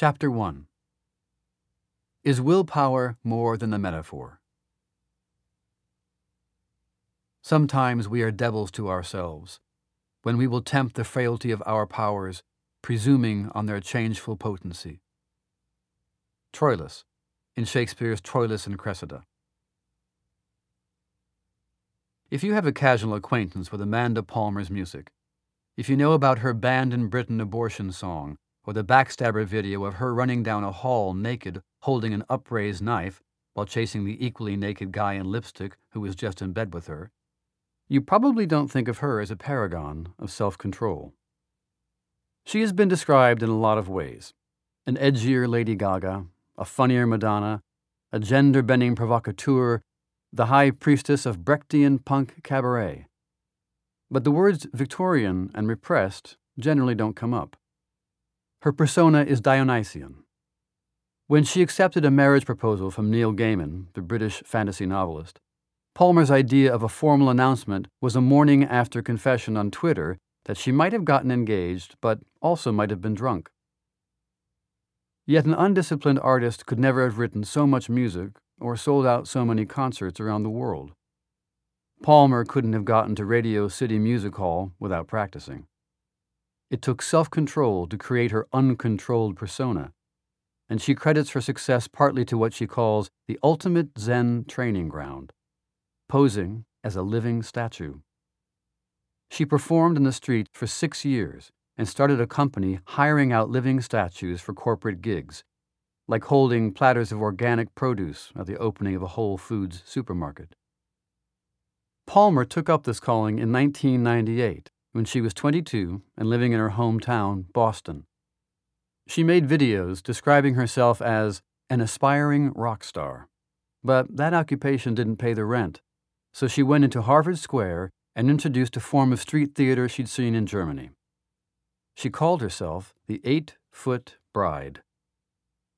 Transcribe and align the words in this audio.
Chapter 0.00 0.30
1 0.30 0.68
Is 2.22 2.40
Willpower 2.40 3.16
More 3.24 3.56
Than 3.56 3.70
the 3.70 3.80
Metaphor? 3.80 4.40
Sometimes 7.42 8.08
we 8.08 8.22
are 8.22 8.30
devils 8.30 8.70
to 8.70 8.88
ourselves, 8.88 9.58
when 10.22 10.36
we 10.36 10.46
will 10.46 10.62
tempt 10.62 10.94
the 10.94 11.02
frailty 11.02 11.50
of 11.50 11.64
our 11.66 11.84
powers, 11.84 12.44
presuming 12.80 13.50
on 13.56 13.66
their 13.66 13.80
changeful 13.80 14.36
potency. 14.36 15.00
Troilus, 16.52 17.02
in 17.56 17.64
Shakespeare's 17.64 18.20
Troilus 18.20 18.68
and 18.68 18.78
Cressida. 18.78 19.24
If 22.30 22.44
you 22.44 22.52
have 22.52 22.68
a 22.68 22.72
casual 22.72 23.14
acquaintance 23.14 23.72
with 23.72 23.80
Amanda 23.80 24.22
Palmer's 24.22 24.70
music, 24.70 25.10
if 25.76 25.88
you 25.88 25.96
know 25.96 26.12
about 26.12 26.38
her 26.38 26.54
banned 26.54 26.94
in 26.94 27.08
Britain 27.08 27.40
abortion 27.40 27.90
song, 27.90 28.38
or 28.68 28.74
the 28.74 28.84
backstabber 28.84 29.46
video 29.46 29.82
of 29.84 29.94
her 29.94 30.12
running 30.12 30.42
down 30.42 30.62
a 30.62 30.70
hall 30.70 31.14
naked, 31.14 31.62
holding 31.84 32.12
an 32.12 32.22
upraised 32.28 32.82
knife, 32.82 33.22
while 33.54 33.64
chasing 33.64 34.04
the 34.04 34.22
equally 34.22 34.58
naked 34.58 34.92
guy 34.92 35.14
in 35.14 35.24
lipstick 35.24 35.78
who 35.92 36.00
was 36.00 36.14
just 36.14 36.42
in 36.42 36.52
bed 36.52 36.74
with 36.74 36.86
her, 36.86 37.10
you 37.88 38.02
probably 38.02 38.44
don't 38.44 38.70
think 38.70 38.86
of 38.86 38.98
her 38.98 39.22
as 39.22 39.30
a 39.30 39.36
paragon 39.36 40.10
of 40.18 40.30
self 40.30 40.58
control. 40.58 41.14
She 42.44 42.60
has 42.60 42.74
been 42.74 42.88
described 42.88 43.42
in 43.42 43.48
a 43.48 43.56
lot 43.56 43.78
of 43.78 43.88
ways 43.88 44.34
an 44.86 44.98
edgier 44.98 45.48
Lady 45.48 45.74
Gaga, 45.74 46.26
a 46.58 46.66
funnier 46.66 47.06
Madonna, 47.06 47.62
a 48.12 48.20
gender 48.20 48.60
bending 48.60 48.94
provocateur, 48.94 49.80
the 50.30 50.46
high 50.46 50.72
priestess 50.72 51.24
of 51.24 51.38
Brechtian 51.38 52.04
punk 52.04 52.42
cabaret. 52.42 53.06
But 54.10 54.24
the 54.24 54.30
words 54.30 54.66
Victorian 54.74 55.50
and 55.54 55.68
repressed 55.68 56.36
generally 56.58 56.94
don't 56.94 57.16
come 57.16 57.32
up. 57.32 57.56
Her 58.62 58.72
persona 58.72 59.22
is 59.22 59.40
Dionysian. 59.40 60.24
When 61.28 61.44
she 61.44 61.62
accepted 61.62 62.04
a 62.04 62.10
marriage 62.10 62.44
proposal 62.44 62.90
from 62.90 63.08
Neil 63.08 63.32
Gaiman, 63.32 63.86
the 63.94 64.02
British 64.02 64.42
fantasy 64.44 64.84
novelist, 64.84 65.38
Palmer's 65.94 66.30
idea 66.30 66.74
of 66.74 66.82
a 66.82 66.88
formal 66.88 67.30
announcement 67.30 67.86
was 68.00 68.16
a 68.16 68.20
morning 68.20 68.64
after 68.64 69.00
confession 69.00 69.56
on 69.56 69.70
Twitter 69.70 70.18
that 70.46 70.56
she 70.56 70.72
might 70.72 70.92
have 70.92 71.04
gotten 71.04 71.30
engaged, 71.30 71.94
but 72.00 72.18
also 72.42 72.72
might 72.72 72.90
have 72.90 73.00
been 73.00 73.14
drunk. 73.14 73.48
Yet 75.24 75.44
an 75.44 75.54
undisciplined 75.54 76.18
artist 76.20 76.66
could 76.66 76.80
never 76.80 77.04
have 77.04 77.18
written 77.18 77.44
so 77.44 77.64
much 77.64 77.88
music 77.88 78.30
or 78.58 78.76
sold 78.76 79.06
out 79.06 79.28
so 79.28 79.44
many 79.44 79.66
concerts 79.66 80.18
around 80.18 80.42
the 80.42 80.50
world. 80.50 80.90
Palmer 82.02 82.44
couldn't 82.44 82.72
have 82.72 82.84
gotten 82.84 83.14
to 83.14 83.24
Radio 83.24 83.68
City 83.68 84.00
Music 84.00 84.34
Hall 84.34 84.72
without 84.80 85.06
practicing. 85.06 85.67
It 86.70 86.82
took 86.82 87.02
self 87.02 87.30
control 87.30 87.86
to 87.86 87.96
create 87.96 88.30
her 88.30 88.46
uncontrolled 88.52 89.36
persona, 89.36 89.92
and 90.68 90.80
she 90.80 90.94
credits 90.94 91.30
her 91.30 91.40
success 91.40 91.88
partly 91.88 92.24
to 92.26 92.36
what 92.36 92.52
she 92.52 92.66
calls 92.66 93.10
the 93.26 93.38
ultimate 93.42 93.98
Zen 93.98 94.44
training 94.46 94.88
ground 94.88 95.32
posing 96.08 96.64
as 96.82 96.96
a 96.96 97.02
living 97.02 97.42
statue. 97.42 97.96
She 99.30 99.44
performed 99.44 99.96
in 99.96 100.04
the 100.04 100.12
street 100.12 100.48
for 100.52 100.66
six 100.66 101.04
years 101.04 101.50
and 101.76 101.86
started 101.86 102.20
a 102.20 102.26
company 102.26 102.80
hiring 102.86 103.30
out 103.30 103.50
living 103.50 103.80
statues 103.80 104.40
for 104.40 104.54
corporate 104.54 105.02
gigs, 105.02 105.44
like 106.08 106.24
holding 106.24 106.72
platters 106.72 107.12
of 107.12 107.20
organic 107.20 107.74
produce 107.74 108.32
at 108.34 108.46
the 108.46 108.56
opening 108.56 108.94
of 108.94 109.02
a 109.02 109.08
Whole 109.08 109.36
Foods 109.36 109.82
supermarket. 109.84 110.56
Palmer 112.06 112.46
took 112.46 112.70
up 112.70 112.84
this 112.84 113.00
calling 113.00 113.38
in 113.38 113.52
1998 113.52 114.70
when 114.92 115.04
she 115.04 115.20
was 115.20 115.34
22 115.34 116.02
and 116.16 116.28
living 116.28 116.52
in 116.52 116.60
her 116.60 116.70
hometown, 116.70 117.44
Boston. 117.52 118.04
She 119.06 119.22
made 119.22 119.48
videos 119.48 120.02
describing 120.02 120.54
herself 120.54 121.00
as 121.00 121.40
an 121.70 121.80
aspiring 121.80 122.52
rock 122.54 122.84
star, 122.84 123.28
but 123.82 124.16
that 124.16 124.34
occupation 124.34 124.94
didn't 124.94 125.16
pay 125.16 125.34
the 125.34 125.44
rent 125.44 125.80
so 126.38 126.46
she 126.46 126.62
went 126.62 126.84
into 126.84 127.02
Harvard 127.02 127.36
Square 127.36 127.90
and 128.14 128.30
introduced 128.30 128.76
a 128.76 128.80
form 128.80 129.12
of 129.12 129.18
street 129.18 129.56
theater 129.56 129.88
she'd 129.88 130.08
seen 130.08 130.36
in 130.36 130.46
Germany. 130.46 130.90
She 131.96 132.10
called 132.10 132.42
herself 132.42 132.94
the 133.08 133.20
Eight 133.24 133.56
Foot 133.72 134.18
Bride. 134.32 134.82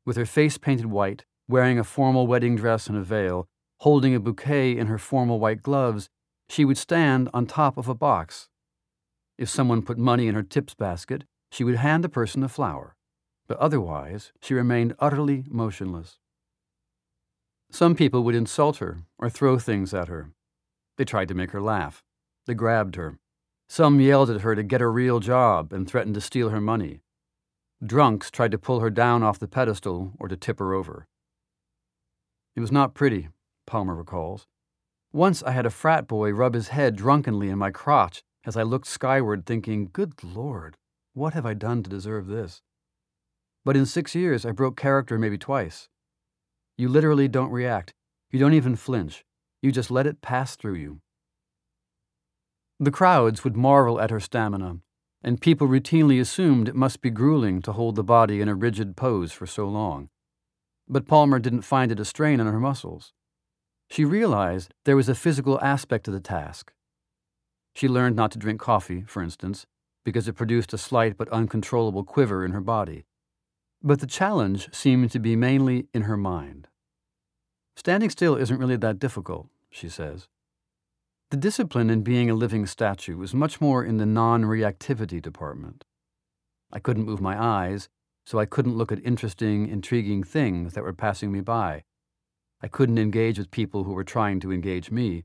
With 0.04 0.18
her 0.18 0.26
face 0.26 0.58
painted 0.58 0.84
white, 0.84 1.24
wearing 1.48 1.78
a 1.78 1.84
formal 1.84 2.26
wedding 2.26 2.56
dress 2.56 2.88
and 2.88 2.98
a 2.98 3.02
veil, 3.02 3.46
holding 3.78 4.14
a 4.14 4.20
bouquet 4.20 4.76
in 4.76 4.86
her 4.86 4.98
formal 4.98 5.40
white 5.40 5.62
gloves, 5.62 6.10
she 6.50 6.66
would 6.66 6.76
stand 6.76 7.30
on 7.32 7.46
top 7.46 7.78
of 7.78 7.88
a 7.88 7.94
box. 7.94 8.49
If 9.40 9.48
someone 9.48 9.80
put 9.80 9.96
money 9.96 10.28
in 10.28 10.34
her 10.34 10.42
tips 10.42 10.74
basket, 10.74 11.24
she 11.50 11.64
would 11.64 11.76
hand 11.76 12.04
the 12.04 12.10
person 12.10 12.42
a 12.42 12.48
flower, 12.48 12.94
but 13.48 13.56
otherwise 13.56 14.32
she 14.42 14.52
remained 14.52 14.94
utterly 14.98 15.46
motionless. 15.48 16.18
Some 17.70 17.94
people 17.94 18.22
would 18.22 18.34
insult 18.34 18.76
her 18.76 18.98
or 19.18 19.30
throw 19.30 19.58
things 19.58 19.94
at 19.94 20.08
her. 20.08 20.28
They 20.98 21.06
tried 21.06 21.28
to 21.28 21.34
make 21.34 21.52
her 21.52 21.62
laugh. 21.62 22.04
They 22.44 22.52
grabbed 22.52 22.96
her. 22.96 23.16
Some 23.66 23.98
yelled 23.98 24.28
at 24.28 24.42
her 24.42 24.54
to 24.54 24.62
get 24.62 24.82
a 24.82 24.88
real 24.88 25.20
job 25.20 25.72
and 25.72 25.88
threatened 25.88 26.16
to 26.16 26.20
steal 26.20 26.50
her 26.50 26.60
money. 26.60 27.00
Drunks 27.82 28.30
tried 28.30 28.50
to 28.50 28.58
pull 28.58 28.80
her 28.80 28.90
down 28.90 29.22
off 29.22 29.38
the 29.38 29.48
pedestal 29.48 30.12
or 30.18 30.28
to 30.28 30.36
tip 30.36 30.58
her 30.58 30.74
over. 30.74 31.06
It 32.54 32.60
was 32.60 32.70
not 32.70 32.92
pretty, 32.92 33.30
Palmer 33.66 33.94
recalls. 33.94 34.46
Once 35.14 35.42
I 35.42 35.52
had 35.52 35.64
a 35.64 35.70
frat 35.70 36.06
boy 36.06 36.30
rub 36.32 36.52
his 36.52 36.68
head 36.68 36.94
drunkenly 36.94 37.48
in 37.48 37.56
my 37.56 37.70
crotch 37.70 38.22
as 38.44 38.56
I 38.56 38.62
looked 38.62 38.86
skyward, 38.86 39.46
thinking, 39.46 39.90
Good 39.92 40.22
Lord, 40.22 40.76
what 41.14 41.34
have 41.34 41.46
I 41.46 41.54
done 41.54 41.82
to 41.82 41.90
deserve 41.90 42.26
this? 42.26 42.62
But 43.64 43.76
in 43.76 43.86
six 43.86 44.14
years, 44.14 44.46
I 44.46 44.52
broke 44.52 44.76
character 44.76 45.18
maybe 45.18 45.38
twice. 45.38 45.88
You 46.78 46.88
literally 46.88 47.28
don't 47.28 47.50
react. 47.50 47.92
You 48.30 48.38
don't 48.38 48.54
even 48.54 48.76
flinch. 48.76 49.24
You 49.60 49.72
just 49.72 49.90
let 49.90 50.06
it 50.06 50.22
pass 50.22 50.56
through 50.56 50.76
you. 50.76 51.00
The 52.78 52.90
crowds 52.90 53.44
would 53.44 53.56
marvel 53.56 54.00
at 54.00 54.10
her 54.10 54.20
stamina, 54.20 54.78
and 55.22 55.40
people 55.40 55.68
routinely 55.68 56.18
assumed 56.18 56.66
it 56.66 56.74
must 56.74 57.02
be 57.02 57.10
grueling 57.10 57.60
to 57.62 57.72
hold 57.72 57.96
the 57.96 58.02
body 58.02 58.40
in 58.40 58.48
a 58.48 58.54
rigid 58.54 58.96
pose 58.96 59.32
for 59.32 59.46
so 59.46 59.68
long. 59.68 60.08
But 60.88 61.06
Palmer 61.06 61.38
didn't 61.38 61.62
find 61.62 61.92
it 61.92 62.00
a 62.00 62.04
strain 62.06 62.40
on 62.40 62.46
her 62.46 62.58
muscles. 62.58 63.12
She 63.90 64.04
realized 64.04 64.72
there 64.84 64.96
was 64.96 65.10
a 65.10 65.14
physical 65.14 65.60
aspect 65.60 66.04
to 66.04 66.10
the 66.10 66.20
task. 66.20 66.72
She 67.74 67.88
learned 67.88 68.16
not 68.16 68.30
to 68.32 68.38
drink 68.38 68.60
coffee, 68.60 69.02
for 69.06 69.22
instance, 69.22 69.66
because 70.04 70.28
it 70.28 70.34
produced 70.34 70.72
a 70.72 70.78
slight 70.78 71.16
but 71.16 71.28
uncontrollable 71.28 72.04
quiver 72.04 72.44
in 72.44 72.52
her 72.52 72.60
body. 72.60 73.04
But 73.82 74.00
the 74.00 74.06
challenge 74.06 74.74
seemed 74.74 75.10
to 75.12 75.18
be 75.18 75.36
mainly 75.36 75.88
in 75.94 76.02
her 76.02 76.16
mind. 76.16 76.68
Standing 77.76 78.10
still 78.10 78.36
isn't 78.36 78.58
really 78.58 78.76
that 78.76 78.98
difficult, 78.98 79.48
she 79.70 79.88
says. 79.88 80.28
The 81.30 81.36
discipline 81.36 81.90
in 81.90 82.02
being 82.02 82.28
a 82.28 82.34
living 82.34 82.66
statue 82.66 83.16
was 83.16 83.34
much 83.34 83.60
more 83.60 83.84
in 83.84 83.98
the 83.98 84.06
non 84.06 84.42
reactivity 84.42 85.22
department. 85.22 85.84
I 86.72 86.80
couldn't 86.80 87.04
move 87.04 87.20
my 87.20 87.40
eyes, 87.40 87.88
so 88.26 88.38
I 88.38 88.46
couldn't 88.46 88.76
look 88.76 88.90
at 88.90 89.04
interesting, 89.04 89.68
intriguing 89.68 90.24
things 90.24 90.74
that 90.74 90.82
were 90.82 90.92
passing 90.92 91.30
me 91.30 91.40
by. 91.40 91.84
I 92.60 92.68
couldn't 92.68 92.98
engage 92.98 93.38
with 93.38 93.50
people 93.50 93.84
who 93.84 93.92
were 93.92 94.04
trying 94.04 94.40
to 94.40 94.52
engage 94.52 94.90
me. 94.90 95.24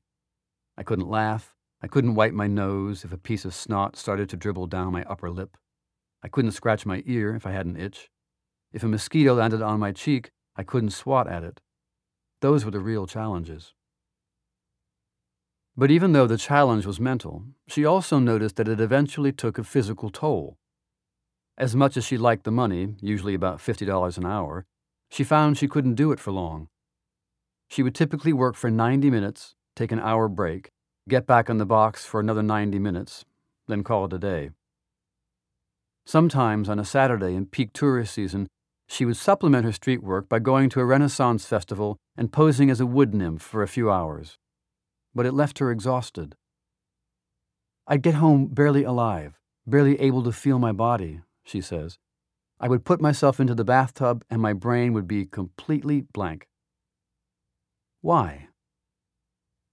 I 0.78 0.84
couldn't 0.84 1.10
laugh. 1.10 1.55
I 1.86 1.88
couldn't 1.88 2.16
wipe 2.16 2.34
my 2.34 2.48
nose 2.48 3.06
if 3.06 3.14
a 3.14 3.18
piece 3.18 3.46
of 3.46 3.54
snot 3.54 3.96
started 3.96 4.28
to 4.30 4.36
dribble 4.36 4.66
down 4.66 4.92
my 4.92 5.04
upper 5.04 5.30
lip. 5.30 5.56
I 6.24 6.28
couldn't 6.28 6.54
scratch 6.54 6.84
my 6.84 7.04
ear 7.06 7.36
if 7.36 7.46
I 7.46 7.52
had 7.52 7.68
an 7.68 7.78
itch. 7.78 8.10
If 8.74 8.82
a 8.82 8.88
mosquito 8.88 9.36
landed 9.36 9.62
on 9.62 9.80
my 9.80 9.92
cheek, 9.92 10.32
I 10.56 10.64
couldn't 10.64 10.90
swat 10.90 11.28
at 11.28 11.44
it. 11.44 11.62
Those 12.42 12.66
were 12.66 12.72
the 12.72 12.80
real 12.80 13.06
challenges. 13.06 13.76
But 15.78 15.92
even 15.92 16.14
though 16.14 16.26
the 16.26 16.40
challenge 16.40 16.88
was 16.88 17.00
mental, 17.00 17.44
she 17.68 17.86
also 17.86 18.18
noticed 18.18 18.56
that 18.56 18.68
it 18.68 18.82
eventually 18.82 19.32
took 19.32 19.60
a 19.60 19.64
physical 19.64 20.10
toll. 20.10 20.58
As 21.56 21.76
much 21.76 21.98
as 21.98 22.04
she 22.04 22.18
liked 22.18 22.46
the 22.46 22.52
money, 22.52 22.96
usually 23.00 23.36
about 23.36 23.60
$50 23.60 24.18
an 24.18 24.26
hour, 24.26 24.66
she 25.12 25.24
found 25.24 25.56
she 25.56 25.68
couldn't 25.68 25.94
do 25.94 26.12
it 26.12 26.20
for 26.20 26.32
long. 26.32 26.68
She 27.70 27.84
would 27.84 27.94
typically 27.94 28.34
work 28.34 28.56
for 28.56 28.72
90 28.72 29.12
minutes, 29.12 29.54
take 29.76 29.92
an 29.92 30.00
hour 30.00 30.28
break, 30.28 30.72
get 31.08 31.28
back 31.28 31.50
on 31.50 31.60
the 31.60 31.66
box 31.66 32.04
for 32.04 32.20
another 32.20 32.42
90 32.42 32.80
minutes, 32.80 33.26
then 33.68 33.84
call 33.84 34.06
it 34.06 34.14
a 34.14 34.18
day. 34.18 34.50
Sometimes 36.06 36.68
on 36.68 36.80
a 36.80 36.86
Saturday 36.86 37.36
in 37.36 37.46
peak 37.46 37.74
tourist 37.74 38.14
season, 38.14 38.48
she 38.88 39.06
would 39.06 39.18
supplement 39.18 39.66
her 39.66 39.72
street 39.72 40.04
work 40.04 40.30
by 40.30 40.40
going 40.40 40.70
to 40.70 40.80
a 40.80 40.86
Renaissance 40.86 41.46
festival 41.46 41.98
and 42.18 42.32
posing 42.32 42.70
as 42.70 42.80
a 42.80 42.86
wood 42.86 43.14
nymph 43.14 43.42
for 43.42 43.62
a 43.64 43.68
few 43.68 43.92
hours. 43.92 44.38
But 45.14 45.26
it 45.26 45.34
left 45.34 45.60
her 45.60 45.72
exhausted. 45.72 46.36
I'd 47.88 48.02
get 48.02 48.16
home 48.16 48.48
barely 48.48 48.84
alive, 48.84 49.40
barely 49.68 50.00
able 50.00 50.24
to 50.24 50.32
feel 50.32 50.60
my 50.60 50.72
body, 50.72 51.22
she 51.44 51.62
says. 51.62 51.98
I 52.60 52.68
would 52.68 52.86
put 52.86 53.02
myself 53.02 53.40
into 53.40 53.54
the 53.54 53.64
bathtub 53.64 54.24
and 54.30 54.42
my 54.42 54.54
brain 54.54 54.94
would 54.94 55.08
be 55.08 55.26
completely 55.26 56.02
blank. 56.02 56.48
Why? 58.02 58.48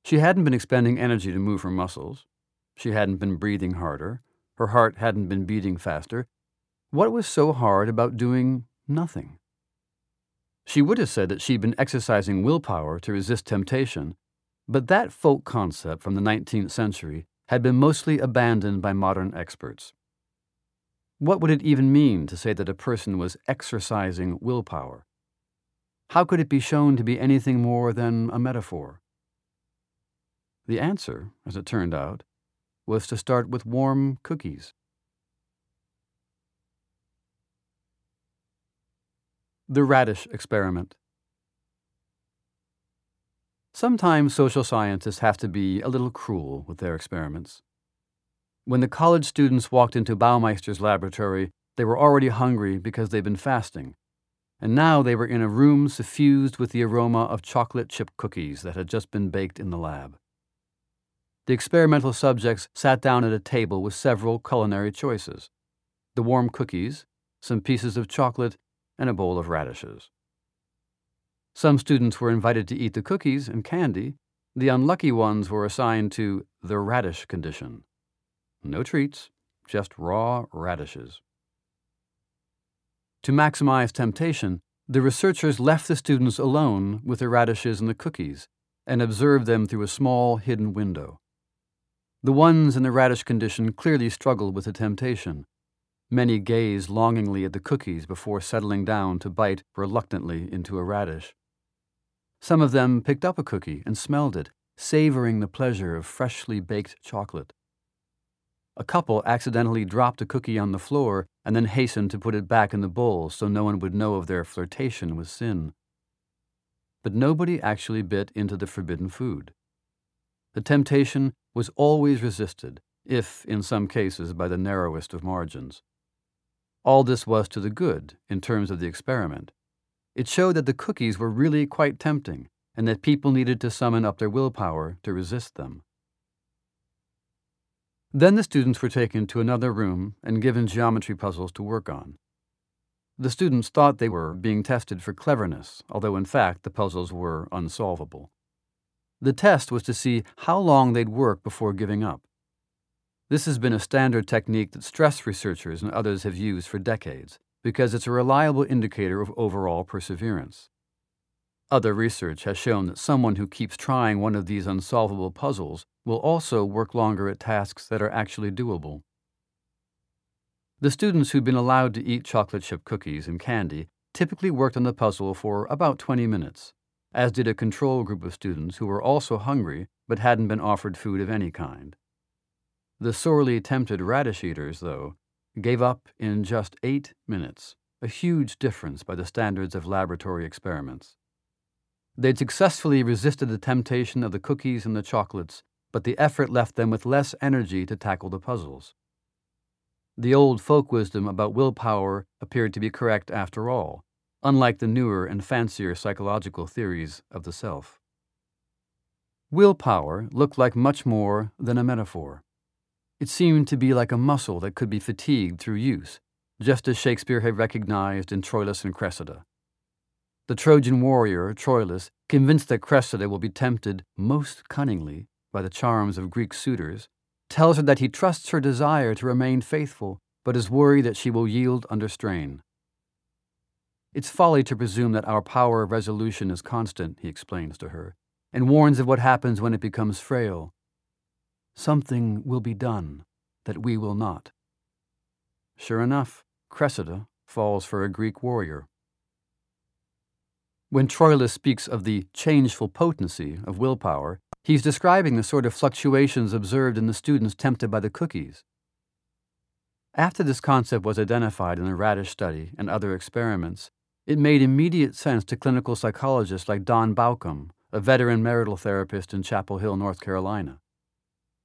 She 0.04 0.18
hadn't 0.18 0.44
been 0.44 0.54
expending 0.54 0.98
energy 0.98 1.32
to 1.32 1.38
move 1.38 1.62
her 1.62 1.70
muscles. 1.70 2.26
She 2.76 2.90
hadn't 2.90 3.16
been 3.16 3.36
breathing 3.36 3.74
harder. 3.74 4.22
Her 4.56 4.68
heart 4.68 4.98
hadn't 4.98 5.28
been 5.28 5.44
beating 5.44 5.76
faster. 5.76 6.26
What 6.90 7.12
was 7.12 7.26
so 7.26 7.52
hard 7.52 7.88
about 7.88 8.16
doing 8.16 8.64
nothing. 8.88 9.38
She 10.66 10.82
would 10.82 10.98
have 10.98 11.08
said 11.08 11.28
that 11.28 11.42
she'd 11.42 11.60
been 11.60 11.74
exercising 11.78 12.42
willpower 12.42 12.98
to 13.00 13.12
resist 13.12 13.46
temptation, 13.46 14.16
but 14.68 14.86
that 14.88 15.12
folk 15.12 15.44
concept 15.44 16.02
from 16.02 16.14
the 16.14 16.20
19th 16.20 16.70
century 16.70 17.26
had 17.48 17.62
been 17.62 17.76
mostly 17.76 18.18
abandoned 18.18 18.80
by 18.80 18.92
modern 18.92 19.34
experts. 19.34 19.92
What 21.18 21.40
would 21.40 21.50
it 21.50 21.62
even 21.62 21.92
mean 21.92 22.26
to 22.28 22.36
say 22.36 22.52
that 22.52 22.68
a 22.68 22.74
person 22.74 23.18
was 23.18 23.36
exercising 23.46 24.38
willpower? 24.40 25.06
How 26.10 26.24
could 26.24 26.40
it 26.40 26.48
be 26.48 26.60
shown 26.60 26.96
to 26.96 27.04
be 27.04 27.20
anything 27.20 27.60
more 27.60 27.92
than 27.92 28.30
a 28.32 28.38
metaphor? 28.38 29.01
The 30.66 30.78
answer, 30.78 31.30
as 31.46 31.56
it 31.56 31.66
turned 31.66 31.94
out, 31.94 32.22
was 32.86 33.06
to 33.08 33.16
start 33.16 33.48
with 33.48 33.66
warm 33.66 34.18
cookies. 34.22 34.74
The 39.68 39.84
Radish 39.84 40.26
Experiment 40.30 40.94
Sometimes 43.74 44.34
social 44.34 44.64
scientists 44.64 45.20
have 45.20 45.38
to 45.38 45.48
be 45.48 45.80
a 45.80 45.88
little 45.88 46.10
cruel 46.10 46.64
with 46.68 46.78
their 46.78 46.94
experiments. 46.94 47.62
When 48.64 48.80
the 48.80 48.88
college 48.88 49.24
students 49.24 49.72
walked 49.72 49.96
into 49.96 50.14
Baumeister's 50.14 50.80
laboratory, 50.80 51.50
they 51.76 51.84
were 51.84 51.98
already 51.98 52.28
hungry 52.28 52.78
because 52.78 53.08
they'd 53.08 53.24
been 53.24 53.36
fasting, 53.36 53.94
and 54.60 54.74
now 54.74 55.02
they 55.02 55.16
were 55.16 55.26
in 55.26 55.40
a 55.40 55.48
room 55.48 55.88
suffused 55.88 56.58
with 56.58 56.70
the 56.70 56.84
aroma 56.84 57.24
of 57.24 57.42
chocolate 57.42 57.88
chip 57.88 58.10
cookies 58.16 58.62
that 58.62 58.76
had 58.76 58.88
just 58.88 59.10
been 59.10 59.30
baked 59.30 59.58
in 59.58 59.70
the 59.70 59.78
lab. 59.78 60.16
The 61.46 61.54
experimental 61.54 62.12
subjects 62.12 62.68
sat 62.74 63.00
down 63.00 63.24
at 63.24 63.32
a 63.32 63.40
table 63.40 63.82
with 63.82 63.94
several 63.94 64.38
culinary 64.38 64.92
choices 64.92 65.50
the 66.14 66.22
warm 66.22 66.50
cookies, 66.50 67.06
some 67.40 67.60
pieces 67.60 67.96
of 67.96 68.06
chocolate, 68.06 68.56
and 68.98 69.08
a 69.08 69.14
bowl 69.14 69.38
of 69.38 69.48
radishes. 69.48 70.10
Some 71.54 71.78
students 71.78 72.20
were 72.20 72.30
invited 72.30 72.68
to 72.68 72.76
eat 72.76 72.94
the 72.94 73.02
cookies 73.02 73.48
and 73.48 73.64
candy. 73.64 74.14
The 74.54 74.68
unlucky 74.68 75.10
ones 75.10 75.50
were 75.50 75.64
assigned 75.64 76.12
to 76.12 76.46
the 76.62 76.78
radish 76.78 77.24
condition. 77.24 77.84
No 78.62 78.82
treats, 78.82 79.30
just 79.66 79.96
raw 79.98 80.44
radishes. 80.52 81.20
To 83.22 83.32
maximize 83.32 83.90
temptation, 83.90 84.60
the 84.86 85.00
researchers 85.00 85.58
left 85.58 85.88
the 85.88 85.96
students 85.96 86.38
alone 86.38 87.00
with 87.04 87.20
the 87.20 87.28
radishes 87.28 87.80
and 87.80 87.88
the 87.88 87.94
cookies 87.94 88.48
and 88.86 89.00
observed 89.00 89.46
them 89.46 89.66
through 89.66 89.82
a 89.82 89.88
small 89.88 90.36
hidden 90.36 90.74
window. 90.74 91.20
The 92.24 92.32
ones 92.32 92.76
in 92.76 92.84
the 92.84 92.92
radish 92.92 93.24
condition 93.24 93.72
clearly 93.72 94.08
struggled 94.08 94.54
with 94.54 94.66
the 94.66 94.72
temptation. 94.72 95.44
Many 96.08 96.38
gazed 96.38 96.88
longingly 96.88 97.44
at 97.44 97.52
the 97.52 97.58
cookies 97.58 98.06
before 98.06 98.40
settling 98.40 98.84
down 98.84 99.18
to 99.20 99.30
bite 99.30 99.64
reluctantly 99.76 100.48
into 100.52 100.78
a 100.78 100.84
radish. 100.84 101.34
Some 102.40 102.60
of 102.60 102.70
them 102.70 103.02
picked 103.02 103.24
up 103.24 103.38
a 103.38 103.42
cookie 103.42 103.82
and 103.84 103.98
smelled 103.98 104.36
it, 104.36 104.50
savoring 104.76 105.40
the 105.40 105.48
pleasure 105.48 105.96
of 105.96 106.06
freshly 106.06 106.60
baked 106.60 106.94
chocolate. 107.02 107.52
A 108.76 108.84
couple 108.84 109.22
accidentally 109.26 109.84
dropped 109.84 110.22
a 110.22 110.26
cookie 110.26 110.60
on 110.60 110.70
the 110.70 110.78
floor 110.78 111.26
and 111.44 111.56
then 111.56 111.64
hastened 111.64 112.12
to 112.12 112.20
put 112.20 112.36
it 112.36 112.46
back 112.46 112.72
in 112.72 112.82
the 112.82 112.88
bowl 112.88 113.30
so 113.30 113.48
no 113.48 113.64
one 113.64 113.80
would 113.80 113.94
know 113.94 114.14
of 114.14 114.28
their 114.28 114.44
flirtation 114.44 115.16
with 115.16 115.28
sin. 115.28 115.72
But 117.02 117.14
nobody 117.14 117.60
actually 117.60 118.02
bit 118.02 118.30
into 118.34 118.56
the 118.56 118.68
forbidden 118.68 119.08
food. 119.08 119.52
The 120.54 120.60
temptation 120.60 121.32
was 121.54 121.70
always 121.76 122.22
resisted, 122.22 122.80
if 123.04 123.44
in 123.46 123.62
some 123.62 123.86
cases 123.88 124.32
by 124.32 124.48
the 124.48 124.56
narrowest 124.56 125.12
of 125.12 125.24
margins. 125.24 125.82
All 126.84 127.04
this 127.04 127.26
was 127.26 127.48
to 127.50 127.60
the 127.60 127.70
good 127.70 128.16
in 128.28 128.40
terms 128.40 128.70
of 128.70 128.80
the 128.80 128.86
experiment. 128.86 129.52
It 130.14 130.28
showed 130.28 130.54
that 130.56 130.66
the 130.66 130.74
cookies 130.74 131.18
were 131.18 131.30
really 131.30 131.66
quite 131.66 131.98
tempting 131.98 132.48
and 132.76 132.88
that 132.88 133.02
people 133.02 133.32
needed 133.32 133.60
to 133.60 133.70
summon 133.70 134.04
up 134.04 134.18
their 134.18 134.30
willpower 134.30 134.98
to 135.02 135.12
resist 135.12 135.54
them. 135.54 135.82
Then 138.12 138.34
the 138.34 138.42
students 138.42 138.82
were 138.82 138.88
taken 138.88 139.26
to 139.28 139.40
another 139.40 139.72
room 139.72 140.16
and 140.22 140.42
given 140.42 140.66
geometry 140.66 141.14
puzzles 141.14 141.52
to 141.52 141.62
work 141.62 141.88
on. 141.88 142.18
The 143.18 143.30
students 143.30 143.68
thought 143.68 143.98
they 143.98 144.08
were 144.08 144.34
being 144.34 144.62
tested 144.62 145.02
for 145.02 145.14
cleverness, 145.14 145.82
although 145.88 146.16
in 146.16 146.24
fact 146.24 146.62
the 146.62 146.70
puzzles 146.70 147.12
were 147.12 147.48
unsolvable. 147.52 148.30
The 149.22 149.32
test 149.32 149.70
was 149.70 149.84
to 149.84 149.94
see 149.94 150.24
how 150.38 150.58
long 150.58 150.92
they'd 150.92 151.08
work 151.08 151.44
before 151.44 151.72
giving 151.72 152.02
up. 152.02 152.22
This 153.30 153.44
has 153.44 153.56
been 153.60 153.72
a 153.72 153.78
standard 153.78 154.26
technique 154.26 154.72
that 154.72 154.82
stress 154.82 155.28
researchers 155.28 155.80
and 155.80 155.92
others 155.92 156.24
have 156.24 156.36
used 156.36 156.66
for 156.66 156.80
decades 156.80 157.38
because 157.62 157.94
it's 157.94 158.08
a 158.08 158.10
reliable 158.10 158.64
indicator 158.64 159.20
of 159.20 159.32
overall 159.36 159.84
perseverance. 159.84 160.70
Other 161.70 161.94
research 161.94 162.42
has 162.42 162.58
shown 162.58 162.86
that 162.86 162.98
someone 162.98 163.36
who 163.36 163.46
keeps 163.46 163.76
trying 163.76 164.18
one 164.18 164.34
of 164.34 164.46
these 164.46 164.66
unsolvable 164.66 165.30
puzzles 165.30 165.86
will 166.04 166.18
also 166.18 166.64
work 166.64 166.92
longer 166.92 167.28
at 167.28 167.38
tasks 167.38 167.86
that 167.86 168.02
are 168.02 168.10
actually 168.10 168.50
doable. 168.50 169.02
The 170.80 170.90
students 170.90 171.30
who'd 171.30 171.44
been 171.44 171.54
allowed 171.54 171.94
to 171.94 172.04
eat 172.04 172.24
chocolate 172.24 172.64
chip 172.64 172.84
cookies 172.84 173.28
and 173.28 173.38
candy 173.38 173.86
typically 174.12 174.50
worked 174.50 174.76
on 174.76 174.82
the 174.82 174.92
puzzle 174.92 175.32
for 175.32 175.66
about 175.66 176.00
20 176.00 176.26
minutes, 176.26 176.74
as 177.14 177.32
did 177.32 177.46
a 177.46 177.54
control 177.54 178.04
group 178.04 178.24
of 178.24 178.34
students 178.34 178.78
who 178.78 178.86
were 178.86 179.02
also 179.02 179.38
hungry 179.38 179.88
but 180.08 180.18
hadn't 180.18 180.48
been 180.48 180.60
offered 180.60 180.96
food 180.96 181.20
of 181.20 181.30
any 181.30 181.50
kind. 181.50 181.96
The 183.00 183.12
sorely 183.12 183.60
tempted 183.60 184.00
radish 184.00 184.44
eaters, 184.44 184.80
though, 184.80 185.16
gave 185.60 185.82
up 185.82 186.08
in 186.18 186.44
just 186.44 186.76
eight 186.82 187.14
minutes, 187.26 187.76
a 188.00 188.06
huge 188.06 188.58
difference 188.58 189.02
by 189.02 189.14
the 189.14 189.26
standards 189.26 189.74
of 189.74 189.86
laboratory 189.86 190.44
experiments. 190.44 191.16
They'd 192.16 192.38
successfully 192.38 193.02
resisted 193.02 193.48
the 193.48 193.58
temptation 193.58 194.22
of 194.22 194.32
the 194.32 194.38
cookies 194.38 194.86
and 194.86 194.94
the 194.94 195.02
chocolates, 195.02 195.62
but 195.92 196.04
the 196.04 196.18
effort 196.18 196.50
left 196.50 196.76
them 196.76 196.90
with 196.90 197.06
less 197.06 197.34
energy 197.40 197.84
to 197.86 197.96
tackle 197.96 198.30
the 198.30 198.38
puzzles. 198.38 198.94
The 200.16 200.34
old 200.34 200.60
folk 200.60 200.92
wisdom 200.92 201.26
about 201.26 201.54
willpower 201.54 202.26
appeared 202.40 202.74
to 202.74 202.80
be 202.80 202.90
correct 202.90 203.30
after 203.30 203.70
all, 203.70 204.04
unlike 204.42 204.78
the 204.78 204.86
newer 204.86 205.24
and 205.24 205.44
fancier 205.44 205.94
psychological 205.94 206.66
theories 206.66 207.22
of 207.30 207.44
the 207.44 207.52
self. 207.52 208.00
Willpower 209.50 210.28
looked 210.32 210.58
like 210.58 210.74
much 210.74 211.04
more 211.04 211.52
than 211.58 211.78
a 211.78 211.84
metaphor. 211.84 212.42
It 213.20 213.28
seemed 213.28 213.68
to 213.68 213.76
be 213.76 213.94
like 213.94 214.10
a 214.10 214.16
muscle 214.16 214.58
that 214.60 214.74
could 214.74 214.90
be 214.90 214.98
fatigued 214.98 215.60
through 215.60 215.76
use, 215.76 216.20
just 216.60 216.88
as 216.88 216.96
Shakespeare 216.96 217.40
had 217.40 217.58
recognized 217.58 218.32
in 218.32 218.42
Troilus 218.42 218.84
and 218.84 218.94
Cressida. 218.94 219.44
The 220.48 220.54
Trojan 220.54 221.00
warrior, 221.00 221.54
Troilus, 221.54 222.08
convinced 222.28 222.68
that 222.68 222.80
Cressida 222.80 223.28
will 223.28 223.38
be 223.38 223.48
tempted 223.48 224.04
most 224.16 224.68
cunningly 224.68 225.26
by 225.52 225.62
the 225.62 225.70
charms 225.70 226.18
of 226.18 226.30
Greek 226.30 226.52
suitors, 226.52 227.08
tells 227.48 227.76
her 227.76 227.82
that 227.82 227.98
he 227.98 228.08
trusts 228.08 228.48
her 228.48 228.60
desire 228.60 229.14
to 229.14 229.26
remain 229.26 229.60
faithful, 229.60 230.18
but 230.44 230.56
is 230.56 230.70
worried 230.70 231.02
that 231.02 231.16
she 231.16 231.30
will 231.30 231.46
yield 231.46 231.86
under 231.90 232.08
strain. 232.08 232.62
It's 234.14 234.28
folly 234.28 234.62
to 234.64 234.76
presume 234.76 235.12
that 235.12 235.26
our 235.26 235.40
power 235.40 235.82
of 235.82 235.90
resolution 235.90 236.50
is 236.50 236.60
constant, 236.60 237.18
he 237.22 237.28
explains 237.28 237.78
to 237.78 237.90
her, 237.90 238.14
and 238.52 238.68
warns 238.68 238.98
of 238.98 239.06
what 239.06 239.18
happens 239.18 239.60
when 239.60 239.72
it 239.72 239.80
becomes 239.80 240.20
frail. 240.20 240.74
Something 241.74 242.42
will 242.44 242.60
be 242.60 242.74
done 242.74 243.24
that 243.64 243.82
we 243.82 243.96
will 243.96 244.14
not. 244.14 244.52
Sure 245.78 246.02
enough, 246.02 246.44
Cressida 246.68 247.26
falls 247.46 247.86
for 247.86 248.04
a 248.04 248.10
Greek 248.10 248.42
warrior. 248.42 248.86
When 250.90 251.08
Troilus 251.08 251.52
speaks 251.52 251.88
of 251.88 252.04
the 252.04 252.26
changeful 252.34 252.88
potency 252.88 253.60
of 253.64 253.78
willpower, 253.78 254.40
he's 254.62 254.82
describing 254.82 255.36
the 255.36 255.42
sort 255.42 255.64
of 255.64 255.72
fluctuations 255.72 256.52
observed 256.52 256.98
in 256.98 257.06
the 257.06 257.14
students 257.14 257.54
tempted 257.54 257.90
by 257.90 258.00
the 258.00 258.10
cookies. 258.10 258.62
After 260.14 260.42
this 260.42 260.60
concept 260.60 261.06
was 261.06 261.18
identified 261.18 261.78
in 261.78 261.86
the 261.86 261.94
radish 261.94 262.28
study 262.28 262.72
and 262.76 262.90
other 262.90 263.14
experiments, 263.14 263.90
it 264.26 264.38
made 264.38 264.62
immediate 264.62 265.14
sense 265.14 265.44
to 265.44 265.56
clinical 265.56 265.96
psychologists 265.96 266.68
like 266.68 266.84
Don 266.84 267.14
Baucom, 267.14 267.70
a 267.92 268.00
veteran 268.00 268.42
marital 268.42 268.76
therapist 268.76 269.34
in 269.34 269.42
Chapel 269.42 269.78
Hill, 269.78 269.96
North 269.96 270.20
Carolina. 270.20 270.78